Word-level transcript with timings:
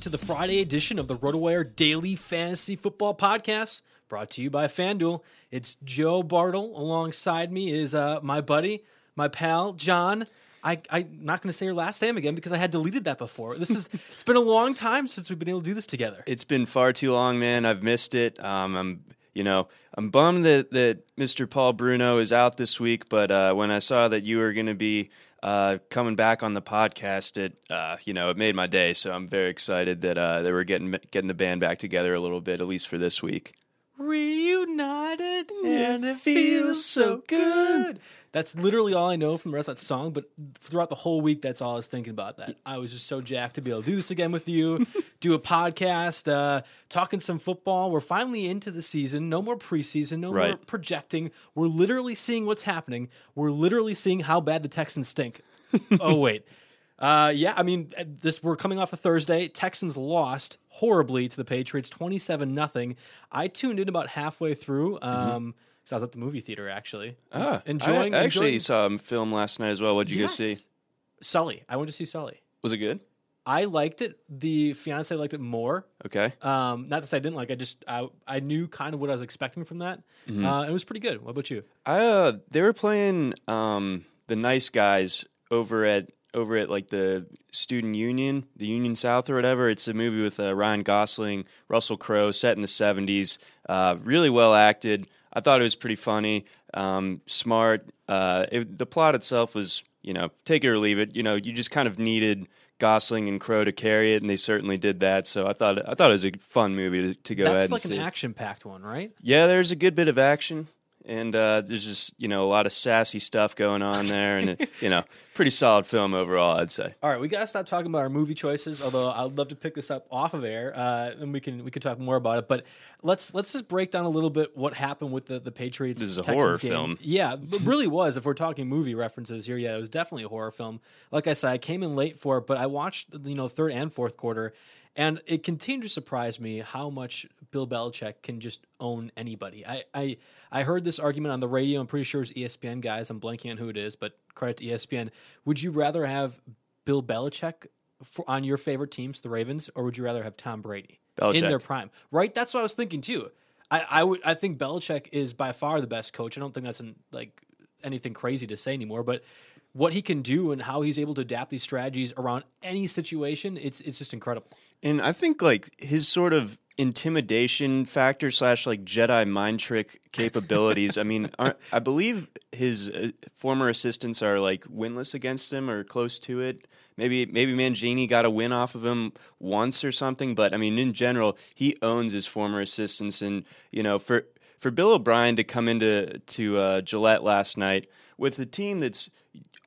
To 0.00 0.08
the 0.08 0.16
Friday 0.16 0.62
edition 0.62 0.98
of 0.98 1.08
the 1.08 1.16
RotoWire 1.16 1.76
Daily 1.76 2.16
Fantasy 2.16 2.74
Football 2.74 3.14
Podcast, 3.14 3.82
brought 4.08 4.30
to 4.30 4.42
you 4.42 4.48
by 4.48 4.64
FanDuel. 4.64 5.20
It's 5.50 5.76
Joe 5.84 6.22
Bartle. 6.22 6.74
Alongside 6.74 7.52
me 7.52 7.70
is 7.70 7.94
uh, 7.94 8.18
my 8.22 8.40
buddy, 8.40 8.82
my 9.14 9.28
pal, 9.28 9.74
John. 9.74 10.24
I, 10.64 10.80
I'm 10.88 11.18
not 11.20 11.42
going 11.42 11.50
to 11.50 11.52
say 11.52 11.66
your 11.66 11.74
last 11.74 12.00
name 12.00 12.16
again 12.16 12.34
because 12.34 12.50
I 12.52 12.56
had 12.56 12.70
deleted 12.70 13.04
that 13.04 13.18
before. 13.18 13.56
This 13.56 13.68
is 13.68 13.90
it's 14.12 14.22
been 14.22 14.36
a 14.36 14.40
long 14.40 14.72
time 14.72 15.06
since 15.06 15.28
we've 15.28 15.38
been 15.38 15.50
able 15.50 15.60
to 15.60 15.66
do 15.66 15.74
this 15.74 15.86
together. 15.86 16.24
It's 16.26 16.44
been 16.44 16.64
far 16.64 16.94
too 16.94 17.12
long, 17.12 17.38
man. 17.38 17.66
I've 17.66 17.82
missed 17.82 18.14
it. 18.14 18.42
Um, 18.42 18.76
I'm, 18.76 19.04
you 19.34 19.44
know, 19.44 19.68
I'm 19.94 20.10
bummed 20.10 20.44
that 20.44 20.70
that 20.72 21.16
Mr. 21.16 21.48
Paul 21.48 21.72
Bruno 21.72 22.18
is 22.18 22.32
out 22.32 22.56
this 22.56 22.80
week. 22.80 23.08
But 23.08 23.30
uh, 23.30 23.54
when 23.54 23.70
I 23.70 23.78
saw 23.78 24.08
that 24.08 24.24
you 24.24 24.38
were 24.38 24.52
going 24.52 24.66
to 24.66 24.74
be 24.74 25.10
uh, 25.42 25.78
coming 25.88 26.16
back 26.16 26.42
on 26.42 26.54
the 26.54 26.62
podcast, 26.62 27.38
it 27.38 27.56
uh, 27.70 27.96
you 28.04 28.12
know 28.12 28.30
it 28.30 28.36
made 28.36 28.54
my 28.54 28.66
day. 28.66 28.94
So 28.94 29.12
I'm 29.12 29.28
very 29.28 29.50
excited 29.50 30.02
that 30.02 30.18
uh, 30.18 30.42
that 30.42 30.52
we're 30.52 30.64
getting 30.64 30.94
getting 31.10 31.28
the 31.28 31.34
band 31.34 31.60
back 31.60 31.78
together 31.78 32.14
a 32.14 32.20
little 32.20 32.40
bit, 32.40 32.60
at 32.60 32.66
least 32.66 32.88
for 32.88 32.98
this 32.98 33.22
week. 33.22 33.54
Reunited 33.98 35.52
and 35.64 36.04
it 36.04 36.16
feels 36.16 36.84
so 36.84 37.22
good. 37.26 38.00
That's 38.32 38.54
literally 38.54 38.94
all 38.94 39.08
I 39.08 39.16
know 39.16 39.36
from 39.36 39.50
the 39.50 39.56
rest 39.56 39.68
of 39.68 39.76
that 39.76 39.82
song. 39.82 40.12
But 40.12 40.30
throughout 40.54 40.88
the 40.88 40.94
whole 40.94 41.20
week, 41.20 41.42
that's 41.42 41.60
all 41.60 41.72
I 41.72 41.76
was 41.76 41.88
thinking 41.88 42.12
about. 42.12 42.36
That 42.36 42.56
I 42.64 42.78
was 42.78 42.92
just 42.92 43.06
so 43.06 43.20
jacked 43.20 43.56
to 43.56 43.60
be 43.60 43.70
able 43.70 43.82
to 43.82 43.90
do 43.90 43.96
this 43.96 44.10
again 44.10 44.30
with 44.30 44.48
you, 44.48 44.86
do 45.20 45.34
a 45.34 45.38
podcast, 45.38 46.30
uh, 46.30 46.62
talking 46.88 47.18
some 47.18 47.38
football. 47.40 47.90
We're 47.90 48.00
finally 48.00 48.46
into 48.46 48.70
the 48.70 48.82
season. 48.82 49.28
No 49.28 49.42
more 49.42 49.56
preseason. 49.56 50.20
No 50.20 50.32
more 50.32 50.56
projecting. 50.66 51.32
We're 51.54 51.66
literally 51.66 52.14
seeing 52.14 52.46
what's 52.46 52.62
happening. 52.62 53.08
We're 53.34 53.50
literally 53.50 53.94
seeing 53.94 54.20
how 54.20 54.40
bad 54.40 54.62
the 54.62 54.68
Texans 54.68 55.08
stink. 55.08 55.42
oh 56.00 56.16
wait. 56.16 56.44
Uh, 57.00 57.32
yeah, 57.34 57.54
I 57.56 57.62
mean, 57.62 57.92
uh, 57.96 58.04
this 58.06 58.42
we're 58.42 58.56
coming 58.56 58.78
off 58.78 58.92
a 58.92 58.96
Thursday. 58.96 59.48
Texans 59.48 59.96
lost 59.96 60.58
horribly 60.68 61.28
to 61.28 61.36
the 61.36 61.44
Patriots, 61.46 61.88
twenty-seven 61.88 62.54
nothing. 62.54 62.96
I 63.32 63.48
tuned 63.48 63.80
in 63.80 63.88
about 63.88 64.08
halfway 64.08 64.54
through. 64.54 64.98
Um, 65.00 65.54
'cause 65.84 65.92
I 65.92 65.96
was 65.96 66.02
at 66.04 66.12
the 66.12 66.18
movie 66.18 66.40
theater 66.40 66.68
actually. 66.68 67.16
Ah, 67.32 67.62
enjoying. 67.66 68.14
I, 68.14 68.20
I 68.20 68.24
actually 68.24 68.54
enjoying- 68.54 68.60
saw 68.60 68.86
a 68.86 68.98
film 68.98 69.32
last 69.32 69.60
night 69.60 69.70
as 69.70 69.80
well. 69.80 69.94
What 69.96 70.06
did 70.06 70.14
you 70.16 70.22
go 70.22 70.26
see? 70.28 70.48
Yes. 70.50 70.66
Sully. 71.22 71.62
I 71.68 71.76
went 71.76 71.88
to 71.88 71.92
see 71.92 72.04
Sully. 72.04 72.40
Was 72.62 72.72
it 72.72 72.78
good? 72.78 73.00
I 73.46 73.64
liked 73.64 74.02
it. 74.02 74.18
The 74.28 74.74
fiance 74.74 75.14
liked 75.14 75.32
it 75.34 75.40
more. 75.40 75.86
Okay. 76.06 76.32
Um, 76.42 76.88
not 76.88 77.00
to 77.02 77.08
say 77.08 77.16
I 77.16 77.20
didn't 77.20 77.36
like. 77.36 77.50
I 77.50 77.54
just 77.54 77.84
I 77.88 78.08
I 78.26 78.40
knew 78.40 78.68
kind 78.68 78.94
of 78.94 79.00
what 79.00 79.10
I 79.10 79.14
was 79.14 79.22
expecting 79.22 79.64
from 79.64 79.78
that. 79.78 80.02
Mm-hmm. 80.28 80.44
Uh, 80.44 80.64
it 80.64 80.70
was 80.70 80.84
pretty 80.84 81.00
good. 81.00 81.22
What 81.22 81.30
about 81.30 81.50
you? 81.50 81.64
I 81.86 81.98
uh, 82.04 82.32
they 82.50 82.60
were 82.62 82.72
playing 82.74 83.34
um, 83.48 84.04
the 84.28 84.36
nice 84.36 84.68
guys 84.68 85.24
over 85.50 85.84
at 85.84 86.10
over 86.32 86.56
at 86.58 86.70
like 86.70 86.88
the 86.88 87.26
student 87.50 87.96
union, 87.96 88.44
the 88.56 88.66
Union 88.66 88.94
South 88.94 89.28
or 89.28 89.34
whatever. 89.34 89.68
It's 89.70 89.88
a 89.88 89.94
movie 89.94 90.22
with 90.22 90.38
uh, 90.38 90.54
Ryan 90.54 90.82
Gosling, 90.82 91.44
Russell 91.66 91.96
Crowe, 91.96 92.30
set 92.30 92.56
in 92.56 92.62
the 92.62 92.68
seventies. 92.68 93.38
Uh, 93.68 93.96
really 94.02 94.30
well 94.30 94.54
acted. 94.54 95.08
I 95.32 95.40
thought 95.40 95.60
it 95.60 95.64
was 95.64 95.74
pretty 95.74 95.96
funny, 95.96 96.46
um, 96.74 97.20
smart. 97.26 97.88
Uh, 98.08 98.46
it, 98.50 98.78
the 98.78 98.86
plot 98.86 99.14
itself 99.14 99.54
was, 99.54 99.82
you 100.02 100.12
know, 100.12 100.30
take 100.44 100.64
it 100.64 100.68
or 100.68 100.78
leave 100.78 100.98
it. 100.98 101.14
You 101.14 101.22
know, 101.22 101.36
you 101.36 101.52
just 101.52 101.70
kind 101.70 101.86
of 101.86 101.98
needed 101.98 102.48
Gosling 102.78 103.28
and 103.28 103.40
Crowe 103.40 103.62
to 103.62 103.72
carry 103.72 104.14
it, 104.14 104.22
and 104.22 104.30
they 104.30 104.36
certainly 104.36 104.78
did 104.78 105.00
that. 105.00 105.26
So 105.26 105.46
I 105.46 105.52
thought 105.52 105.88
I 105.88 105.94
thought 105.94 106.10
it 106.10 106.14
was 106.14 106.24
a 106.24 106.32
fun 106.40 106.74
movie 106.74 107.14
to, 107.14 107.14
to 107.14 107.34
go 107.34 107.44
ahead 107.44 107.60
That's 107.60 107.72
like 107.72 107.84
and 107.84 107.94
an 107.94 108.00
action-packed 108.00 108.64
one, 108.64 108.82
right? 108.82 109.12
Yeah, 109.20 109.46
there's 109.46 109.70
a 109.70 109.76
good 109.76 109.94
bit 109.94 110.08
of 110.08 110.18
action, 110.18 110.68
and 111.10 111.34
uh, 111.34 111.60
there's 111.60 111.82
just 111.82 112.12
you 112.18 112.28
know 112.28 112.44
a 112.44 112.48
lot 112.48 112.66
of 112.66 112.72
sassy 112.72 113.18
stuff 113.18 113.56
going 113.56 113.82
on 113.82 114.06
there, 114.06 114.38
and 114.38 114.50
it, 114.50 114.70
you 114.80 114.88
know, 114.88 115.02
pretty 115.34 115.50
solid 115.50 115.84
film 115.84 116.14
overall, 116.14 116.58
I'd 116.58 116.70
say. 116.70 116.94
All 117.02 117.10
right, 117.10 117.20
we 117.20 117.26
gotta 117.26 117.48
stop 117.48 117.66
talking 117.66 117.88
about 117.88 118.02
our 118.02 118.08
movie 118.08 118.34
choices. 118.34 118.80
Although 118.80 119.10
I'd 119.10 119.36
love 119.36 119.48
to 119.48 119.56
pick 119.56 119.74
this 119.74 119.90
up 119.90 120.06
off 120.10 120.34
of 120.34 120.44
air, 120.44 120.72
uh, 120.74 121.12
and 121.18 121.32
we 121.32 121.40
can 121.40 121.64
we 121.64 121.72
can 121.72 121.82
talk 121.82 121.98
more 121.98 122.14
about 122.14 122.38
it. 122.38 122.48
But 122.48 122.64
let's 123.02 123.34
let's 123.34 123.52
just 123.52 123.66
break 123.66 123.90
down 123.90 124.04
a 124.04 124.08
little 124.08 124.30
bit 124.30 124.56
what 124.56 124.72
happened 124.72 125.10
with 125.10 125.26
the 125.26 125.40
the 125.40 125.52
Patriots. 125.52 126.00
This 126.00 126.10
is 126.10 126.16
a 126.16 126.22
Texans 126.22 126.42
horror 126.42 126.58
game. 126.58 126.70
film. 126.70 126.98
Yeah, 127.00 127.34
it 127.34 127.62
really 127.62 127.88
was. 127.88 128.16
If 128.16 128.24
we're 128.24 128.34
talking 128.34 128.68
movie 128.68 128.94
references 128.94 129.46
here, 129.46 129.58
yeah, 129.58 129.76
it 129.76 129.80
was 129.80 129.90
definitely 129.90 130.24
a 130.24 130.28
horror 130.28 130.52
film. 130.52 130.80
Like 131.10 131.26
I 131.26 131.32
said, 131.32 131.50
I 131.50 131.58
came 131.58 131.82
in 131.82 131.96
late 131.96 132.20
for 132.20 132.38
it, 132.38 132.46
but 132.46 132.56
I 132.56 132.66
watched 132.66 133.08
you 133.24 133.34
know 133.34 133.48
third 133.48 133.72
and 133.72 133.92
fourth 133.92 134.16
quarter, 134.16 134.52
and 134.94 135.20
it 135.26 135.42
continued 135.42 135.82
to 135.82 135.88
surprise 135.88 136.38
me 136.38 136.60
how 136.60 136.88
much 136.88 137.26
Bill 137.50 137.66
Belichick 137.66 138.22
can 138.22 138.40
just 138.40 138.66
own 138.78 139.10
anybody. 139.16 139.66
I 139.66 139.84
I, 139.94 140.16
I 140.50 140.62
heard 140.62 140.84
this 140.84 140.98
argument 140.98 141.32
on 141.32 141.40
the 141.40 141.48
radio. 141.48 141.80
I'm 141.80 141.86
pretty 141.86 142.04
sure 142.04 142.22
it's 142.22 142.32
ESPN 142.32 142.80
guys. 142.80 143.10
I'm 143.10 143.20
blanking 143.20 143.50
on 143.50 143.56
who 143.56 143.68
it 143.68 143.76
is, 143.76 143.96
but 143.96 144.18
credit 144.34 144.58
to 144.58 144.64
ESPN. 144.64 145.10
Would 145.44 145.62
you 145.62 145.70
rather 145.70 146.06
have 146.06 146.40
Bill 146.84 147.02
Belichick 147.02 147.66
for, 148.02 148.24
on 148.28 148.44
your 148.44 148.56
favorite 148.56 148.90
teams, 148.90 149.20
the 149.20 149.28
Ravens, 149.28 149.70
or 149.74 149.84
would 149.84 149.98
you 149.98 150.04
rather 150.04 150.22
have 150.22 150.36
Tom 150.36 150.62
Brady 150.62 151.00
in 151.20 151.44
their 151.44 151.58
prime? 151.58 151.90
Right, 152.10 152.34
that's 152.34 152.54
what 152.54 152.60
I 152.60 152.62
was 152.62 152.74
thinking 152.74 153.00
too. 153.00 153.30
I, 153.70 153.86
I 153.88 154.04
would 154.04 154.20
I 154.24 154.34
think 154.34 154.58
Belichick 154.58 155.08
is 155.12 155.32
by 155.32 155.52
far 155.52 155.80
the 155.80 155.86
best 155.86 156.12
coach. 156.12 156.36
I 156.36 156.40
don't 156.40 156.52
think 156.52 156.66
that's 156.66 156.80
an, 156.80 156.96
like 157.12 157.42
anything 157.82 158.14
crazy 158.14 158.46
to 158.46 158.56
say 158.56 158.74
anymore, 158.74 159.02
but 159.02 159.22
what 159.72 159.92
he 159.92 160.02
can 160.02 160.22
do 160.22 160.52
and 160.52 160.60
how 160.62 160.82
he's 160.82 160.98
able 160.98 161.14
to 161.14 161.20
adapt 161.20 161.50
these 161.50 161.62
strategies 161.62 162.12
around 162.16 162.44
any 162.62 162.86
situation, 162.86 163.56
it's 163.56 163.80
it's 163.80 163.98
just 163.98 164.12
incredible. 164.12 164.48
And 164.82 165.00
I 165.00 165.12
think 165.12 165.42
like 165.42 165.70
his 165.78 166.08
sort 166.08 166.32
of 166.32 166.58
intimidation 166.80 167.84
factor 167.84 168.30
slash 168.30 168.66
like 168.66 168.84
Jedi 168.86 169.28
mind 169.28 169.60
trick 169.60 170.00
capabilities. 170.12 170.96
I 170.96 171.02
mean, 171.02 171.30
I 171.38 171.78
believe 171.78 172.28
his 172.52 172.88
uh, 172.88 173.10
former 173.34 173.68
assistants 173.68 174.22
are 174.22 174.40
like 174.40 174.64
winless 174.64 175.12
against 175.12 175.52
him 175.52 175.68
or 175.68 175.84
close 175.84 176.18
to 176.20 176.40
it. 176.40 176.66
Maybe 176.96 177.26
maybe 177.26 177.54
Mangini 177.54 178.08
got 178.08 178.24
a 178.24 178.30
win 178.30 178.50
off 178.52 178.74
of 178.74 178.86
him 178.86 179.12
once 179.38 179.84
or 179.84 179.92
something, 179.92 180.34
but 180.34 180.54
I 180.54 180.56
mean, 180.56 180.78
in 180.78 180.94
general, 180.94 181.36
he 181.54 181.76
owns 181.82 182.14
his 182.14 182.26
former 182.26 182.62
assistants, 182.62 183.20
and 183.20 183.44
you 183.70 183.82
know, 183.82 183.98
for 183.98 184.24
for 184.58 184.70
Bill 184.70 184.94
O'Brien 184.94 185.36
to 185.36 185.44
come 185.44 185.68
into 185.68 186.18
to 186.18 186.56
uh, 186.56 186.80
Gillette 186.80 187.22
last 187.22 187.58
night 187.58 187.90
with 188.16 188.38
a 188.38 188.46
team 188.46 188.80
that's 188.80 189.10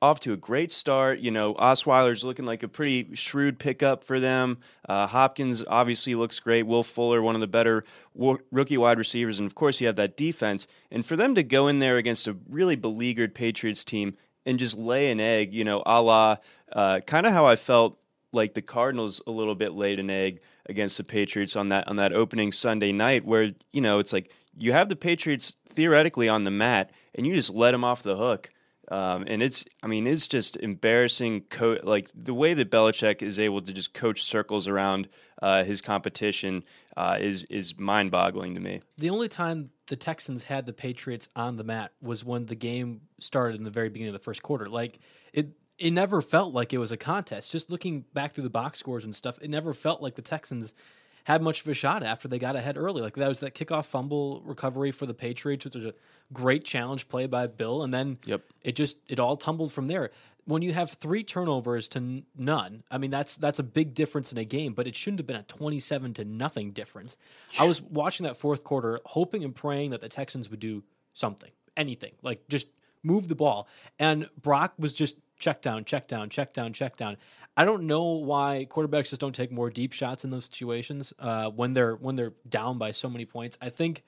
off 0.02 0.20
to 0.20 0.32
a 0.32 0.36
great 0.36 0.70
start. 0.70 1.20
You 1.20 1.30
know, 1.30 1.54
Osweiler's 1.54 2.24
looking 2.24 2.44
like 2.44 2.62
a 2.62 2.68
pretty 2.68 3.14
shrewd 3.14 3.58
pickup 3.58 4.04
for 4.04 4.20
them. 4.20 4.58
Uh, 4.88 5.06
Hopkins 5.06 5.64
obviously 5.66 6.14
looks 6.14 6.40
great. 6.40 6.64
Will 6.64 6.82
Fuller, 6.82 7.22
one 7.22 7.34
of 7.34 7.40
the 7.40 7.46
better 7.46 7.84
w- 8.16 8.38
rookie 8.52 8.76
wide 8.76 8.98
receivers, 8.98 9.38
and 9.38 9.46
of 9.46 9.54
course 9.54 9.80
you 9.80 9.86
have 9.86 9.96
that 9.96 10.16
defense. 10.16 10.66
And 10.90 11.04
for 11.04 11.16
them 11.16 11.34
to 11.34 11.42
go 11.42 11.68
in 11.68 11.78
there 11.78 11.96
against 11.96 12.26
a 12.26 12.36
really 12.48 12.76
beleaguered 12.76 13.34
Patriots 13.34 13.84
team 13.84 14.16
and 14.46 14.58
just 14.58 14.76
lay 14.76 15.10
an 15.10 15.20
egg, 15.20 15.54
you 15.54 15.64
know, 15.64 15.82
a 15.86 16.02
la 16.02 16.36
uh, 16.72 17.00
kind 17.00 17.26
of 17.26 17.32
how 17.32 17.46
I 17.46 17.56
felt 17.56 17.98
like 18.32 18.54
the 18.54 18.62
Cardinals 18.62 19.22
a 19.26 19.30
little 19.30 19.54
bit 19.54 19.72
laid 19.72 19.98
an 19.98 20.10
egg 20.10 20.40
against 20.66 20.96
the 20.96 21.04
Patriots 21.04 21.56
on 21.56 21.68
that 21.68 21.86
on 21.88 21.96
that 21.96 22.12
opening 22.12 22.52
Sunday 22.52 22.92
night, 22.92 23.24
where 23.24 23.52
you 23.72 23.80
know 23.80 23.98
it's 23.98 24.12
like 24.12 24.30
you 24.58 24.72
have 24.72 24.88
the 24.88 24.96
Patriots 24.96 25.54
theoretically 25.68 26.28
on 26.28 26.44
the 26.44 26.50
mat, 26.50 26.90
and 27.14 27.26
you 27.26 27.34
just 27.34 27.50
let 27.50 27.72
them 27.72 27.84
off 27.84 28.02
the 28.02 28.16
hook. 28.16 28.50
Um, 28.90 29.24
and 29.26 29.42
it's, 29.42 29.64
I 29.82 29.86
mean, 29.86 30.06
it's 30.06 30.28
just 30.28 30.56
embarrassing. 30.56 31.42
Co- 31.50 31.78
like 31.82 32.08
the 32.14 32.34
way 32.34 32.54
that 32.54 32.70
Belichick 32.70 33.22
is 33.22 33.38
able 33.38 33.62
to 33.62 33.72
just 33.72 33.94
coach 33.94 34.22
circles 34.22 34.68
around 34.68 35.08
uh, 35.42 35.64
his 35.64 35.80
competition 35.80 36.64
uh, 36.96 37.18
is 37.20 37.44
is 37.44 37.78
mind 37.78 38.10
boggling 38.10 38.54
to 38.54 38.60
me. 38.60 38.80
The 38.98 39.10
only 39.10 39.28
time 39.28 39.70
the 39.86 39.96
Texans 39.96 40.44
had 40.44 40.66
the 40.66 40.72
Patriots 40.72 41.28
on 41.36 41.56
the 41.56 41.64
mat 41.64 41.92
was 42.00 42.24
when 42.24 42.46
the 42.46 42.54
game 42.54 43.02
started 43.20 43.56
in 43.56 43.64
the 43.64 43.70
very 43.70 43.88
beginning 43.88 44.14
of 44.14 44.20
the 44.20 44.24
first 44.24 44.42
quarter. 44.42 44.66
Like 44.66 44.98
it, 45.32 45.50
it 45.78 45.90
never 45.90 46.22
felt 46.22 46.54
like 46.54 46.72
it 46.72 46.78
was 46.78 46.92
a 46.92 46.96
contest. 46.96 47.50
Just 47.50 47.70
looking 47.70 48.04
back 48.14 48.32
through 48.32 48.44
the 48.44 48.50
box 48.50 48.78
scores 48.78 49.04
and 49.04 49.14
stuff, 49.14 49.38
it 49.42 49.50
never 49.50 49.74
felt 49.74 50.00
like 50.00 50.14
the 50.14 50.22
Texans 50.22 50.74
had 51.24 51.42
much 51.42 51.62
of 51.62 51.68
a 51.68 51.74
shot 51.74 52.02
after 52.02 52.28
they 52.28 52.38
got 52.38 52.56
ahead 52.56 52.76
early. 52.76 53.02
Like 53.02 53.16
that 53.16 53.28
was 53.28 53.40
that 53.40 53.54
kickoff 53.54 53.86
fumble 53.86 54.42
recovery 54.44 54.92
for 54.92 55.06
the 55.06 55.14
Patriots, 55.14 55.64
which 55.64 55.74
was 55.74 55.84
a 55.84 55.94
great 56.32 56.64
challenge 56.64 57.08
play 57.08 57.26
by 57.26 57.46
Bill, 57.46 57.82
and 57.82 57.92
then 57.92 58.18
yep. 58.24 58.42
it 58.62 58.76
just 58.76 58.98
it 59.08 59.18
all 59.18 59.36
tumbled 59.36 59.72
from 59.72 59.88
there. 59.88 60.10
When 60.46 60.60
you 60.60 60.74
have 60.74 60.90
three 60.90 61.24
turnovers 61.24 61.88
to 61.88 62.22
none, 62.36 62.82
I 62.90 62.98
mean 62.98 63.10
that's 63.10 63.36
that's 63.36 63.58
a 63.58 63.62
big 63.62 63.94
difference 63.94 64.30
in 64.30 64.38
a 64.38 64.44
game, 64.44 64.74
but 64.74 64.86
it 64.86 64.94
shouldn't 64.94 65.20
have 65.20 65.26
been 65.26 65.36
a 65.36 65.42
twenty-seven 65.44 66.12
to 66.14 66.24
nothing 66.24 66.72
difference. 66.72 67.16
I 67.58 67.64
was 67.64 67.80
watching 67.80 68.24
that 68.24 68.36
fourth 68.36 68.62
quarter, 68.62 69.00
hoping 69.06 69.42
and 69.42 69.54
praying 69.54 69.90
that 69.90 70.02
the 70.02 70.08
Texans 70.10 70.50
would 70.50 70.60
do 70.60 70.82
something, 71.14 71.50
anything, 71.76 72.12
like 72.22 72.46
just 72.48 72.66
move 73.02 73.28
the 73.28 73.34
ball, 73.34 73.66
and 73.98 74.28
Brock 74.40 74.74
was 74.78 74.92
just 74.92 75.16
check 75.38 75.62
down, 75.62 75.84
check 75.86 76.08
down, 76.08 76.28
check 76.28 76.52
down, 76.52 76.74
check 76.74 76.96
down. 76.96 77.16
I 77.56 77.64
don't 77.64 77.84
know 77.84 78.14
why 78.14 78.66
quarterbacks 78.68 79.10
just 79.10 79.20
don't 79.20 79.34
take 79.34 79.52
more 79.52 79.70
deep 79.70 79.92
shots 79.92 80.24
in 80.24 80.30
those 80.30 80.46
situations 80.46 81.12
uh, 81.18 81.50
when 81.50 81.72
they're 81.72 81.94
when 81.94 82.16
they're 82.16 82.32
down 82.48 82.78
by 82.78 82.90
so 82.90 83.08
many 83.08 83.24
points. 83.24 83.56
I 83.60 83.68
think 83.68 84.02